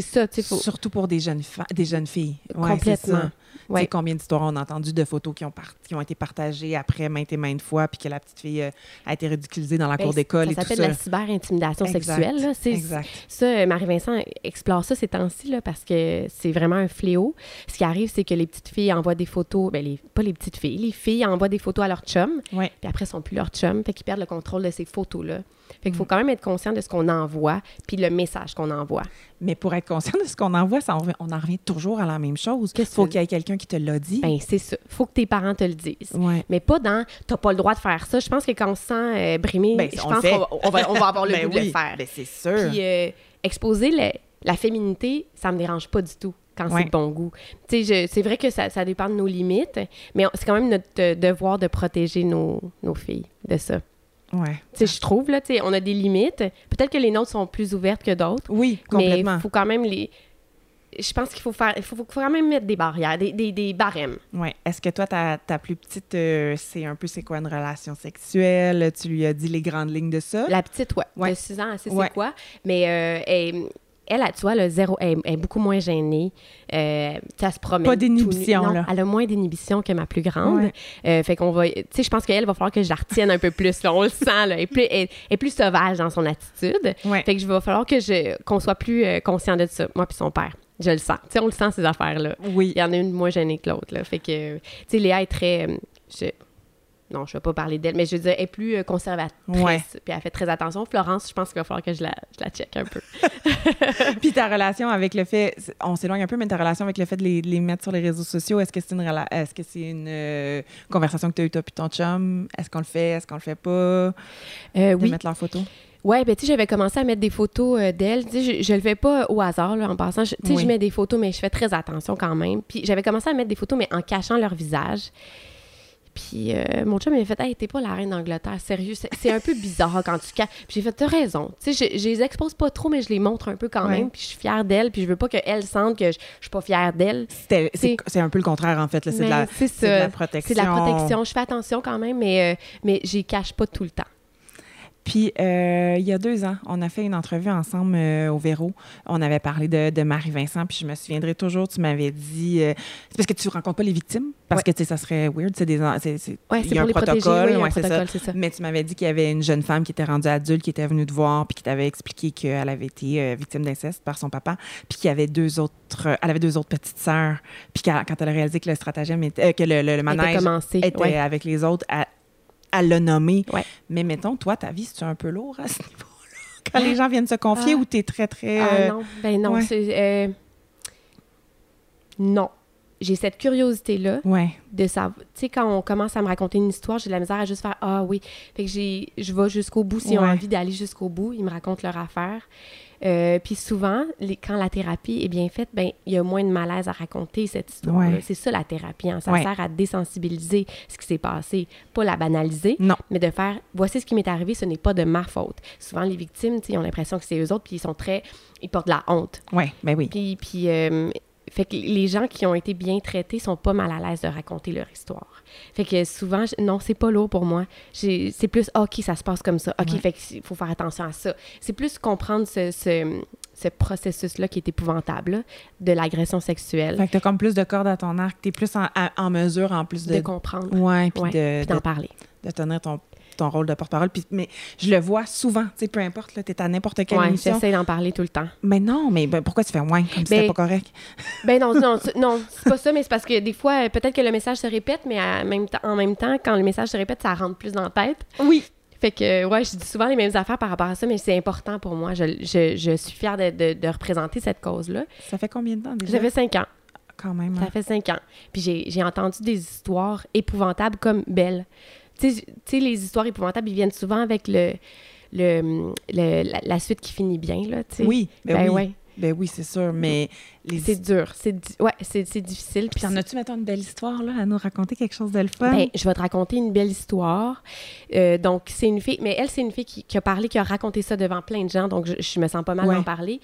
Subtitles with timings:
[0.02, 0.44] ça, tu sais.
[0.48, 1.42] faut- Surtout pour des jeunes,
[1.74, 2.36] des jeunes filles.
[2.56, 3.32] Ouais, Complètement.
[3.70, 3.74] Ça.
[3.76, 3.82] Ouais.
[3.82, 6.76] sais, combien d'histoires on a entendu de photos qui ont, par- qui ont été partagées
[6.76, 8.72] après maintes et maintes fois, puis que la petite fille euh,
[9.06, 10.88] a été ridiculisée dans la Ben, cour d'école et Ça tout s'appelle ça.
[10.90, 10.94] la
[11.26, 12.42] cyber-intimidation sexuelle.
[12.42, 12.52] là.
[12.66, 13.08] Exact.
[13.28, 17.36] Ça, euh, Marie-Vincent explore ça ces temps-ci parce que c'est vraiment un fléau.
[17.68, 20.34] Ce qui arrive, c'est que les petites filles envoient des photos, ben les, pas les
[20.34, 22.72] petites filles, les filles envoient des photos à leur chum, Ouais.
[22.82, 25.40] puis après, ils sont plus leur chum, fait qu'ils perdent le contrôle de ces photos-là.
[25.82, 25.96] Fait qu'il Mm.
[25.96, 29.04] faut quand même être conscient de ce qu'on envoie, puis le message qu'on envoie.
[29.42, 32.20] Mais pour être conscient de ce qu'on envoie, ça, on en revient toujours à la
[32.20, 32.74] même chose.
[32.74, 34.20] Qu'est-ce que faut qu'il y ait quelqu'un qui te l'a dit.
[34.22, 34.78] Ben c'est ça.
[34.88, 36.12] Faut que tes parents te le disent.
[36.14, 36.44] ouais.
[36.50, 38.20] Mais pas dans t'as pas le droit de faire ça.
[38.20, 40.48] Je pense que quand on se sent euh, brimé, Ben, je on pense qu'on va,
[40.64, 41.96] on va, on va avoir le Ben goût de oui, le faire.
[41.98, 42.70] ben c'est sûr.
[42.72, 43.10] Puis euh,
[43.44, 44.12] exposer le-
[44.44, 46.80] la féminité, ça me dérange pas du tout quand Ouais.
[46.82, 47.32] c'est de bon goût.
[47.70, 49.80] Tu sais, je- c'est vrai que ça, ça dépend de nos limites,
[50.16, 53.80] mais c'est quand même notre devoir de protéger nos, nos filles de ça.
[54.34, 54.62] Ouais.
[54.74, 56.38] Tu sais, je trouve, là, tu sais, on a des limites.
[56.70, 59.36] Peut-être que les nôtres sont plus ouvertes que d'autres, Oui, mais complètement.
[59.36, 60.10] il faut quand même les...
[60.98, 61.74] Je pense qu'il faut faire...
[61.78, 64.18] Il faut, faut quand même mettre des barrières, des, des, des barèmes.
[64.34, 64.56] Ouais.
[64.66, 67.94] Est-ce que toi, ta, ta plus petite, euh, c'est un peu c'est quoi une relation
[67.94, 68.92] sexuelle?
[69.00, 70.48] Tu lui as dit les grandes lignes de ça?
[70.50, 71.06] La petite, ouais.
[71.16, 71.30] Ouais.
[71.32, 72.08] De 6 ans, sait Ouais.
[72.08, 72.34] c'est quoi?
[72.66, 73.70] Mais euh, elle,
[74.10, 76.32] elle, tu vois, elle, a zéro, elle, elle est beaucoup moins gênée.
[76.74, 77.86] Euh, elle se promène.
[77.86, 78.86] Pas d'inhibition, là.
[78.92, 80.64] Elle a moins d'inhibition que ma plus grande.
[80.64, 80.74] Ouais.
[81.06, 81.68] Euh, fait qu'on va...
[81.70, 83.82] Tu sais, je pense qu'elle va falloir que je la retienne un peu plus.
[83.84, 83.94] Là.
[83.94, 84.48] On le sent, là.
[84.56, 86.96] Elle est plus, elle- elle est plus sauvage dans son attitude.
[87.06, 87.24] Ouais.
[87.24, 90.06] Fait que je va falloir que je, qu'on soit plus euh, conscient de ça, moi
[90.06, 90.56] puis son père.
[90.80, 91.18] Je le sens.
[91.24, 92.36] Tu sais, on le sent, ces affaires-là.
[92.54, 92.72] Oui.
[92.76, 93.92] Il y en a une moins gênée que l'autre.
[93.94, 94.04] Là.
[94.04, 95.68] Fait que, tu sais, Léa est très.
[95.68, 95.78] euh,
[96.18, 96.26] je-
[97.12, 98.84] Non, je ne vais pas parler d'elle, mais je veux dire, elle est plus euh,
[98.84, 99.34] conservatrice.
[99.48, 99.82] Ouais.
[100.06, 100.86] Puis elle fait très attention.
[100.86, 103.02] Florence, je pense qu'il va falloir que je la, je la check un peu.
[104.22, 107.06] Puis ta relation avec le fait, on s'éloigne un peu, mais ta relation avec le
[107.06, 109.28] fait de les, de les mettre sur les réseaux sociaux, est-ce que c'est une, rela-
[109.32, 112.48] est-ce que c'est une euh, conversation que tu as eue toi puis ton chum?
[112.58, 113.10] Est-ce qu'on le fait?
[113.12, 113.70] Est-ce qu'on le fait pas?
[113.72, 114.14] Euh,
[114.76, 115.10] De oui.
[115.10, 115.64] mettre leurs photos?
[116.02, 118.24] Ouais, ben tu sais, j'avais commencé à mettre des photos euh, d'elle.
[118.26, 120.24] Tu sais, je, je le fais pas au hasard, là, en passant.
[120.24, 120.58] Tu sais, Oui.
[120.62, 122.62] je mets des photos, mais je fais très attention quand même.
[122.62, 125.10] Puis j'avais commencé à mettre des photos, mais en cachant leur visage.
[126.30, 128.94] Puis euh, mon chum, il a fait Hey, t'es pas la reine d'Angleterre, sérieux.
[129.20, 130.50] C'est un peu bizarre quand tu caches.
[130.68, 131.52] Puis j'ai fait T'as raison.
[131.64, 133.86] Tu sais, je, je les expose pas trop, mais je les montre un peu quand
[133.86, 134.00] Ouais.
[134.00, 134.10] même.
[134.10, 134.92] Puis je suis fière d'elle.
[134.92, 137.28] Puis je veux pas qu'elle sente que je, je suis pas fière d'elle.
[137.30, 139.04] C'est un peu le contraire, en fait.
[139.10, 140.54] C'est de, la- de protection.
[140.56, 141.24] C'est de la protection.
[141.24, 144.04] Je fais attention quand même, mais, euh, mais j'y cache pas tout le temps.
[145.06, 148.38] Puis, euh, il y a deux ans, on a fait une entrevue ensemble euh, au
[148.38, 148.74] Véro.
[149.08, 152.62] On avait parlé de, de Marie-Vincent, puis je me souviendrai toujours, tu m'avais dit...
[152.62, 152.74] euh,
[153.10, 154.64] c'est parce que tu rencontres pas les victimes, parce Ouais.
[154.64, 155.78] que, tu sais, ça serait weird, c'est des...
[156.00, 157.20] c'est- Ouais, un les protéger.
[157.22, 158.34] protocole, Oui, ouais, c'est ça.
[158.36, 160.70] Mais tu m'avais dit qu'il y avait une jeune femme qui était rendue adulte, qui
[160.70, 164.18] était venue te voir, puis qui t'avait expliqué qu'elle avait été euh, victime d'inceste par
[164.18, 164.58] son papa,
[164.90, 166.08] puis qu'il y avait deux autres...
[166.22, 167.38] elle avait deux autres petites sœurs,
[167.74, 169.54] puis quand elle a réalisé que le stratagème était...
[169.54, 172.06] que le, le- le Elle était manège était avec les autres, elle,
[172.82, 173.46] l'a nommé.
[173.52, 173.66] Ouais.
[173.90, 176.06] Mais mettons, toi, ta vie, c'est un peu lourd à ce niveau-là?
[176.72, 177.78] Quand les gens viennent se confier Ah.
[177.78, 178.60] ou t'es très, très...
[178.60, 179.62] Ah euh, non, ben non, ouais.
[179.64, 179.88] c'est...
[179.92, 180.28] euh,
[182.20, 182.50] Non.
[183.02, 185.16] J'ai cette curiosité-là Ouais, de savoir...
[185.18, 187.46] Tu sais, quand on commence à me raconter une histoire, j'ai de la misère à
[187.46, 188.22] juste faire «Ah oui».
[188.56, 189.14] Fait que j'ai...
[189.18, 190.00] je vais jusqu'au bout.
[190.00, 192.42] S'ils ont envie d'aller jusqu'au bout, ils me racontent leur affaire.
[193.06, 196.44] Euh, puis souvent, les, quand la thérapie est bien faite, ben il y a moins
[196.44, 198.16] de malaise à raconter cette histoire-là.
[198.18, 198.22] Ouais.
[198.22, 199.10] C'est ça la thérapie.
[199.10, 199.22] hein.
[199.22, 199.42] Ça Ouais.
[199.42, 202.96] sert à désensibiliser ce qui s'est passé, pas la banaliser, non.
[203.10, 205.56] mais de faire voici ce qui m'est arrivé, ce n'est pas de ma faute.
[205.80, 208.22] Souvent, les victimes, ils ont l'impression que c'est eux autres, puis ils sont très.
[208.62, 209.42] Ils portent de la honte.
[209.54, 210.08] Ouais, ben oui.
[210.08, 211.10] Puis, puis euh,
[211.52, 214.28] fait que les gens qui ont été bien traités sont pas mal à l'aise de
[214.28, 215.44] raconter leur histoire.
[215.74, 217.66] Fait que souvent, je- non, c'est pas lourd pour moi.
[217.94, 219.74] C'est plus, OK, ça se passe comme ça.
[219.80, 220.00] OK, Ouais.
[220.00, 221.34] fait qu'il faut faire attention à ça.
[221.60, 223.22] C'est plus comprendre ce, ce,
[223.54, 225.42] ce processus-là qui est épouvantable, là,
[225.82, 228.76] de l'agression sexuelle, Fait que t'as comme plus de cordes à ton arc, t'es plus
[228.76, 230.22] en, à- en mesure, en plus de, de...
[230.22, 232.10] comprendre, ouais, puis Ouais, d'en de, parler.
[232.44, 233.00] de tenir ton,
[233.40, 234.10] ton rôle de porte-parole.
[234.10, 234.48] Puis, mais
[234.78, 237.54] je le vois souvent, tu sais, peu importe, là, t'es à n'importe quelle Ouais, émission.
[237.56, 238.48] j'essaie d'en parler tout le temps.
[238.64, 240.88] Mais non, mais ben, pourquoi tu fais moins, comme si Ben, c'était pas correct?
[241.46, 243.90] Ben non, non, c'est- non, c'est pas ça, mais c'est parce que des fois, euh,
[243.90, 246.64] peut-être que le message se répète, mais à même temps- en même temps, quand le
[246.64, 248.18] message se répète, ça rentre plus dans la tête.
[248.40, 248.64] Oui.
[249.02, 251.38] Fait que, ouais, je dis souvent les mêmes affaires par rapport à ça, mais c'est
[251.38, 252.14] important pour moi.
[252.14, 255.06] Je, je- je suis fière de, de- de représenter cette cause-là.
[255.30, 256.12] Ça fait combien de temps déjà?
[256.12, 256.66] J'avais cinq ans.
[257.16, 257.56] Quand même.
[257.58, 257.62] hein.
[257.66, 258.20] Ça fait cinq ans.
[258.54, 261.66] Puis j'ai j'ai entendu des histoires épouvantables comme belles.
[262.20, 262.32] Tu
[262.66, 264.74] sais, les histoires épouvantables, ils viennent souvent avec le,
[265.34, 268.06] le, le- la, la suite qui finit bien, là, tu sais.
[268.06, 268.74] Oui, ben, Ben oui.
[268.76, 268.92] ouais.
[269.18, 270.30] Ben oui, c'est sûr, mais
[270.64, 271.34] les C'est dur.
[271.36, 272.88] C'est di- ouais, c'est c'est difficile.
[272.90, 275.50] Puis en as-tu, mettons, une belle histoire, là, à nous raconter quelque chose de le
[275.50, 275.72] fun?
[275.76, 277.62] Ben, je vais te raconter une belle histoire.
[278.16, 280.58] Euh, donc, c'est une fille, mais elle, c'est une fille qui, qui a parlé, qui
[280.58, 282.96] a raconté ça devant plein de gens, donc je, je me sens pas mal Ouais.
[282.96, 283.42] d'en parler.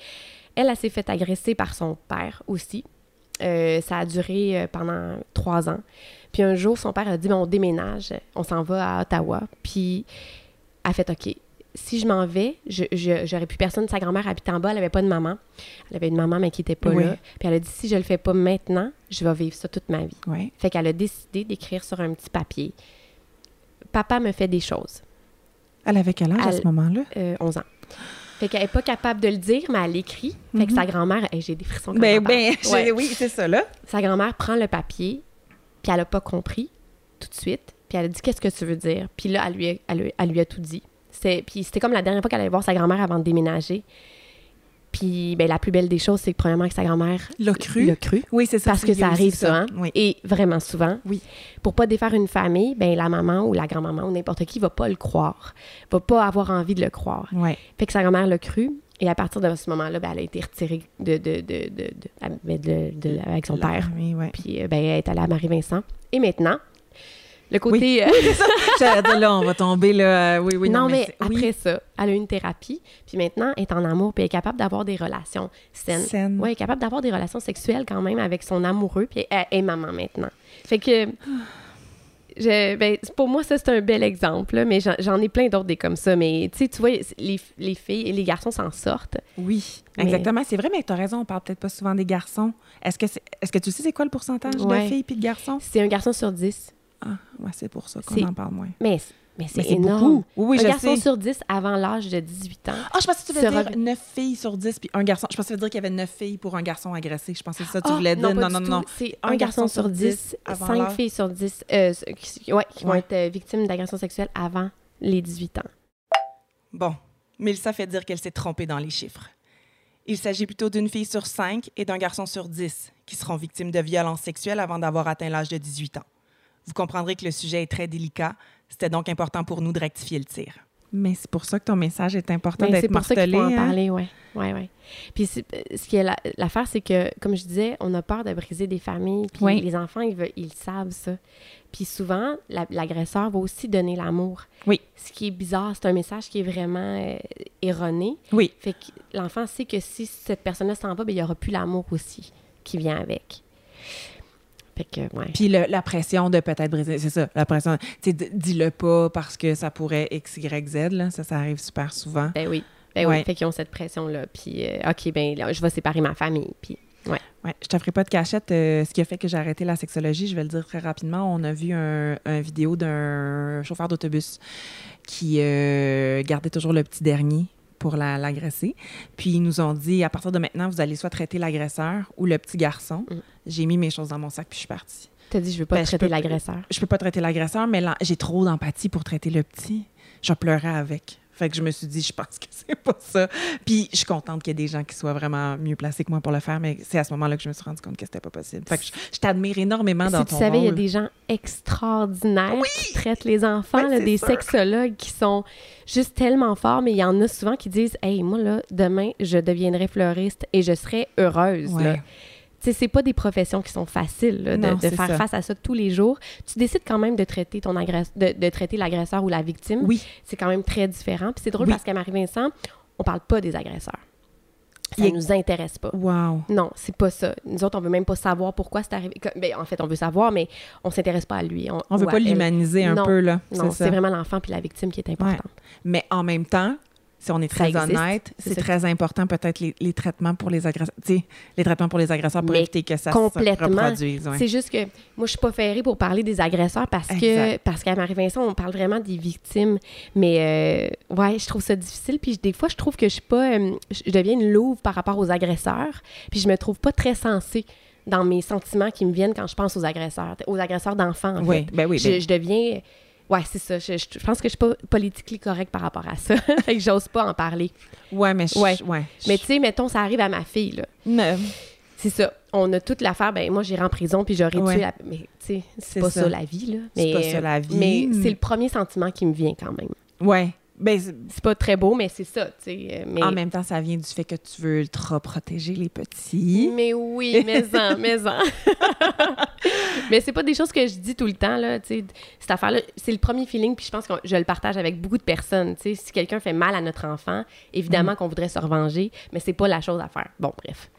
[0.56, 2.86] Elle, elle s'est fait agresser par son père aussi.
[3.42, 5.80] Euh, ça a duré euh, pendant trois ans.
[6.32, 9.42] Puis un jour, son père a dit, Ben, on déménage, on s'en va à Ottawa.
[9.64, 10.06] Puis
[10.84, 11.36] elle a fait, OK,
[11.74, 13.88] si je m'en vais, je- je- j'aurais plus personne.
[13.90, 15.38] Sa grand-mère habitait en bas, elle avait pas de maman.
[15.90, 17.04] Elle avait une maman, mais qui était pas Oui.
[17.04, 17.18] là.
[17.40, 19.90] Puis elle a dit, si je le fais pas maintenant, je vais vivre ça toute
[19.90, 20.16] ma vie.
[20.28, 20.54] Oui.
[20.58, 22.72] Fait qu'elle a décidé d'écrire sur un petit papier.
[23.92, 25.02] Papa me fait des choses.
[25.86, 27.02] Elle avait quel âge à ce moment-là?
[27.18, 27.64] Euh, 11 ans.
[28.40, 30.36] Fait qu'elle est pas capable de le dire, mais elle l'écrit.
[30.58, 32.92] Fait que sa grand-mère, hey, j'ai des frissons quand Ben, ben, Ouais.
[32.92, 33.64] oui, c'est ça, là.
[33.88, 35.22] Sa grand-mère prend le papier,
[35.82, 36.70] puis elle a pas compris
[37.20, 37.74] tout de suite.
[37.88, 39.08] Puis elle a dit Qu'est-ce que tu veux dire?
[39.16, 40.84] Puis là, elle lui a, elle, lui- elle lui a tout dit.
[41.48, 43.84] Puis c'était comme la dernière fois qu'elle allait voir sa grand-mère avant de déménager.
[44.98, 47.86] Puis ben, la plus belle des choses, c'est que premièrement, que sa grand-mère L'a cru.
[47.86, 48.24] l'a cru.
[48.32, 48.72] Oui, c'est ça.
[48.72, 49.66] Parce que ça arrive hein?
[49.76, 49.92] Oui.
[49.94, 51.00] Et vraiment souvent.
[51.06, 51.22] Oui.
[51.62, 54.70] Pour pas défaire une famille, ben la maman ou la grand-maman ou n'importe qui va
[54.70, 55.54] pas le croire.
[55.92, 57.28] Va pas avoir envie de le croire.
[57.34, 57.58] Ouais.
[57.78, 58.72] Fait que sa grand-mère l'a cru.
[59.02, 61.70] Et à partir de ce moment-là, ben, elle a été retirée de, de, de,
[62.96, 63.90] de, avec son père.
[63.98, 64.28] Oui, oui.
[64.32, 65.82] Puis euh, ben, elle est allée à Marie-Vincent.
[66.14, 66.56] Et maintenant,
[67.52, 68.04] le côté...
[68.04, 68.08] euh,
[68.80, 70.38] J'allais dire, là, on va tomber, là.
[70.38, 71.38] euh, Oui, oui, non, non, mais, oui.
[71.38, 72.82] après ça, elle a eu une thérapie.
[73.06, 74.14] Puis maintenant, elle est en amour.
[74.14, 76.02] Puis elle est capable d'avoir des relations saines.
[76.02, 76.38] Saines.
[76.42, 79.08] Oui, elle est capable d'avoir des relations sexuelles quand même avec son amoureux.
[79.10, 80.30] Puis elle est maman maintenant.
[80.66, 81.08] Fait que...
[82.38, 84.56] Je, ben, pour moi, ça, c'est un bel exemple.
[84.56, 86.18] là, mais j'en- ai plein d'autres des comme ça.
[86.18, 89.18] Mais tu sais, tu vois, les, les filles et les garçons s'en sortent.
[89.38, 90.42] Oui, Mais- exactement.
[90.46, 92.52] C'est vrai, mais tu as raison, on parle peut-être pas souvent des garçons.
[92.84, 94.84] Est-ce que, est-ce que tu sais c'est quoi le pourcentage Ouais.
[94.84, 95.60] de filles puis de garçons?
[95.62, 96.74] C'est un garçon sur 10.
[97.02, 98.70] Ah, ouais, c'est pour ça qu'on en parle moins.
[98.80, 99.00] Mais,
[99.38, 100.24] mais c'est énorme.
[100.38, 101.02] Oui, oui, un je garçon sais.
[101.02, 102.74] sur 10 avant l'âge de 18 ans.
[102.92, 105.28] Ah, je pensais que tu voulais dire re- 9 filles sur 10 puis un garçon.
[105.30, 107.34] Je pensais que tu dire qu'il y avait 9 filles pour un garçon agressé.
[107.34, 108.34] Je pensais que ça, tu Ah, voulais dire.
[108.34, 108.70] Non, non, tout.
[108.72, 108.82] non.
[108.98, 110.94] C'est un, garçon, sur 10, avant 5 l'âge.
[110.94, 114.70] filles sur 10 euh, qui, ouais, qui vont être euh, victimes d'agression sexuelle avant
[115.02, 115.70] les 18 ans.
[116.74, 116.96] Bon,
[117.40, 119.30] Mélissa fait dire qu'elle s'est trompée dans les chiffres.
[120.08, 123.72] Il s'agit plutôt d'une fille sur 5 et d'un garçon sur 10 qui seront victimes
[123.72, 126.04] de violences sexuelles avant d'avoir atteint l'âge de 18 ans.
[126.66, 128.36] Vous comprendrez que le sujet est très délicat.
[128.70, 130.54] C'était donc important pour nous de rectifier le tir.
[130.92, 133.32] Mais c'est pour ça que ton message est important Ben, d'être c'est pour ça qu'il
[133.32, 133.38] martelé.
[133.38, 133.66] faut en hein?
[133.68, 134.08] parler, ouais.
[134.34, 134.70] Ouais, ouais.
[135.14, 138.24] Puis euh, ce qui est la- l'affaire, c'est que, comme je disais, on a peur
[138.24, 139.28] de briser des familles.
[139.34, 139.62] Puis Oui.
[139.62, 141.18] les enfants, ils, veulent- ils savent ça.
[141.72, 144.44] Puis souvent, la- l'agresseur va aussi donner l'amour.
[144.68, 144.80] Oui.
[144.96, 147.18] Ce qui est bizarre, c'est un message qui est vraiment euh,
[147.62, 148.16] erroné.
[148.32, 148.78] Oui, Fait que
[149.18, 152.32] l'enfant sait que si cette personne-là s'en va, ben, il n'y aura plus l'amour aussi
[152.64, 153.42] qui vient avec.
[155.34, 159.10] Puis le- la pression de peut-être briser, c'est ça, la pression, tu sais, dis-le pas
[159.10, 162.32] parce que ça pourrait X, Y, Z, là, ça, ça arrive super souvent.
[162.36, 162.64] Ben oui.
[162.96, 163.18] Ben Ouais.
[163.18, 163.24] oui.
[163.26, 164.26] Fait qu'ils ont cette pression-là.
[164.28, 166.52] Puis, euh, OK, ben là, je vais séparer ma famille.
[166.62, 167.20] Puis, ouais.
[167.44, 168.52] Ouais, je te ferai pas de cachette.
[168.52, 170.80] euh, ce qui a fait que j'ai arrêté la sexologie, je vais le dire très
[170.80, 171.32] rapidement.
[171.34, 174.40] On a vu un, un vidéo d'un chauffeur d'autobus
[175.06, 177.46] qui euh, gardait toujours le petit dernier
[177.86, 178.76] pour la- l'agresser.
[179.16, 182.26] Puis ils nous ont dit, à partir de maintenant, vous allez soit traiter l'agresseur ou
[182.26, 183.06] le petit garçon.
[183.12, 183.16] Mm.
[183.46, 185.10] J'ai mis mes choses dans mon sac puis je suis partie.
[185.30, 186.58] T'as dit, je veux pas Ben, traiter l'agresseur.
[186.72, 189.84] Je peux pas traiter l'agresseur, mais j'ai trop d'empathie pour traiter le petit.
[190.24, 191.20] Je pleurais avec.
[191.36, 193.28] Fait que je me suis dit, je pense que c'est pas ça.
[193.66, 196.12] Puis je suis contente qu'il y ait des gens qui soient vraiment mieux placés que
[196.12, 197.98] moi pour le faire, mais c'est à ce moment-là que je me suis rendu compte
[197.98, 198.64] que c'était pas possible.
[198.68, 200.88] Fait que je, je t'admire énormément dans Si tu ton savais, il y a des
[200.88, 204.28] gens extraordinaires qui traitent les enfants, là, des sûr.
[204.28, 205.44] sexologues qui sont
[205.86, 209.12] juste tellement forts, mais il y en a souvent qui disent Hey, moi, là, demain,
[209.20, 211.74] je deviendrai fleuriste et je serai heureuse.
[211.74, 211.78] là.
[211.78, 211.94] Ouais.
[211.96, 212.35] Tu sais,
[212.74, 215.18] c'est pas des professions qui sont faciles là, de, Non, de c'est faire ça.
[215.18, 216.20] face à ça tous les jours.
[216.46, 219.82] Tu décides quand même de traiter ton agresse- de, de traiter l'agresseur ou la victime.
[219.84, 220.02] Oui.
[220.24, 221.32] C'est quand même très différent.
[221.34, 221.74] Puis c'est drôle Oui.
[221.74, 222.50] parce qu'à Marie-Vincent,
[223.00, 224.00] on parle pas des agresseurs.
[224.98, 225.90] Ça est- nous intéresse pas.
[225.94, 226.44] Wow.
[226.48, 227.36] Non, c'est pas ça.
[227.46, 229.16] Nous autres, on veut même pas savoir pourquoi c'est arrivé.
[229.36, 230.48] Ben, en fait, on veut savoir, mais
[230.84, 231.70] on s'intéresse pas à lui.
[231.72, 233.04] On, On veut pas l'humaniser un Non.
[233.04, 233.42] peu, là.
[233.52, 235.52] Non, c'est vraiment l'enfant puis la victime qui est importante.
[235.84, 236.78] Mais en même temps,
[237.26, 237.90] si on est très existe.
[237.90, 240.96] honnête, C'est très important peut-être les, les traitements pour les agresseurs.
[241.58, 243.68] Les traitements pour les agresseurs pour Mais éviter que ça complètement.
[243.68, 244.28] se reproduise.
[244.28, 244.38] ouais.
[244.38, 244.84] C'est juste que
[245.18, 248.54] moi, je suis pas ferrée pour parler des agresseurs parce que parce qu'à Marie-Vincent, on
[248.54, 249.78] parle vraiment des victimes.
[250.16, 252.20] Mais euh, ouais, je trouve ça difficile.
[252.20, 253.54] Puis des fois, je trouve que je suis pas.
[253.58, 256.02] euh, je deviens une louve par rapport aux agresseurs.
[256.32, 257.66] Puis je me trouve pas très sensée
[258.08, 261.38] dans mes sentiments qui me viennent quand je pense aux agresseurs, aux agresseurs d'enfants.
[261.38, 261.76] En Oui, fait.
[261.76, 262.82] ben oui, je, ben- je deviens.
[263.30, 263.80] Ouais, c'est ça.
[263.80, 266.38] Je, je- je pense que je suis pas politiquement correcte par rapport à ça.
[266.66, 267.72] fait que j'ose pas en parler.
[268.12, 268.78] Ouais, mais je- Ouais.
[268.86, 269.04] ouais.
[269.28, 270.86] Mais tu sais, mettons, ça arrive à ma fille, là.
[271.06, 271.38] Mais-
[271.98, 272.34] C'est ça.
[272.54, 273.34] On a toute l'affaire.
[273.34, 274.76] Ben, moi, j'irai en prison puis j'aurais Ouais.
[274.76, 274.94] tué la...
[275.06, 276.24] Mais, tu sais, C'est pas ça.
[276.24, 276.30] ça.
[276.30, 276.80] la vie, là.
[276.96, 277.76] C'est pas ça, la vie.
[277.78, 279.90] Mais c'est le premier sentiment qui me vient quand même.
[280.22, 280.50] ouais.
[280.78, 282.88] Ben, c'est- pas très beau, mais c'est ça, tu sais.
[282.92, 283.24] euh, Mais...
[283.24, 286.70] En même temps, ça vient du fait que tu veux ultra protéger les petits.
[286.74, 288.40] Mais oui, mais-en, mais-en.
[290.12, 292.06] mais c'est pas des choses que je dis tout le temps, là, tu sais.
[292.40, 295.18] Cette affaire-là, c'est le premier feeling, puis je pense que je le partage avec beaucoup
[295.18, 295.96] de personnes, tu sais.
[295.96, 298.16] Si quelqu'un fait mal à notre enfant, évidemment Mm.
[298.18, 300.28] qu'on voudrait se revenger, mais c'est pas la chose à faire.
[300.40, 300.90] Bon, bref.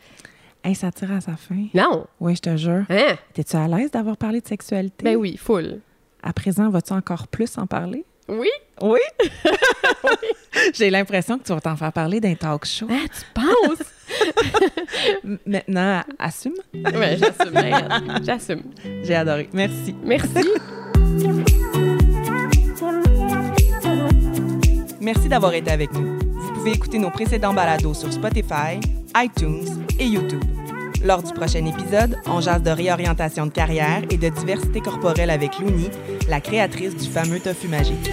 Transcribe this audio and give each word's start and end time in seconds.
Hey, 0.64 0.74
ça 0.74 0.90
tire 0.90 1.12
à 1.12 1.20
sa 1.20 1.36
fin. 1.36 1.66
Non! 1.74 2.06
Oui, 2.18 2.34
je 2.34 2.40
te 2.40 2.56
jure. 2.56 2.84
Hein? 2.88 3.16
T'es-tu 3.34 3.56
à 3.56 3.68
l'aise 3.68 3.90
d'avoir 3.90 4.16
parlé 4.16 4.40
de 4.40 4.46
sexualité? 4.48 5.04
Ben 5.04 5.16
oui, 5.16 5.36
full. 5.36 5.80
À 6.22 6.32
présent, 6.32 6.68
vas-tu 6.70 6.92
encore 6.92 7.28
plus 7.28 7.56
en 7.56 7.66
parler? 7.66 8.04
Oui? 8.28 8.50
Oui? 8.82 9.00
J'ai 10.74 10.90
l'impression 10.90 11.38
que 11.38 11.44
tu 11.44 11.52
vas 11.52 11.60
t'en 11.60 11.76
faire 11.76 11.92
parler 11.92 12.18
d'un 12.20 12.34
talk 12.34 12.64
show. 12.64 12.88
Ah, 12.90 13.04
tu 13.04 13.22
penses? 13.34 13.82
Maintenant, 15.46 16.02
assume. 16.18 16.54
j'assume. 16.74 17.56
regarde, 17.56 18.24
J'assume. 18.24 18.62
J'ai 19.04 19.14
adoré. 19.14 19.48
Merci. 19.52 19.94
Merci. 20.02 20.28
Merci 25.00 25.28
d'avoir 25.28 25.54
été 25.54 25.70
avec 25.70 25.92
nous. 25.92 26.18
Vous 26.18 26.52
pouvez 26.54 26.72
écouter 26.72 26.98
nos 26.98 27.10
précédents 27.10 27.54
balados 27.54 27.94
sur 27.94 28.12
Spotify, 28.12 28.80
iTunes 29.16 29.84
et 30.00 30.06
YouTube. 30.06 30.42
Lors 31.04 31.22
du 31.22 31.32
prochain 31.32 31.64
épisode, 31.64 32.16
on 32.26 32.40
jase 32.40 32.62
de 32.62 32.70
réorientation 32.70 33.46
de 33.46 33.52
carrière 33.52 34.02
et 34.10 34.16
de 34.16 34.28
diversité 34.28 34.80
corporelle 34.80 35.30
avec 35.30 35.58
Louni, 35.58 35.88
la 36.28 36.40
créatrice 36.40 36.96
du 36.96 37.08
fameux 37.08 37.40
tofu 37.40 37.68
magique. 37.68 38.10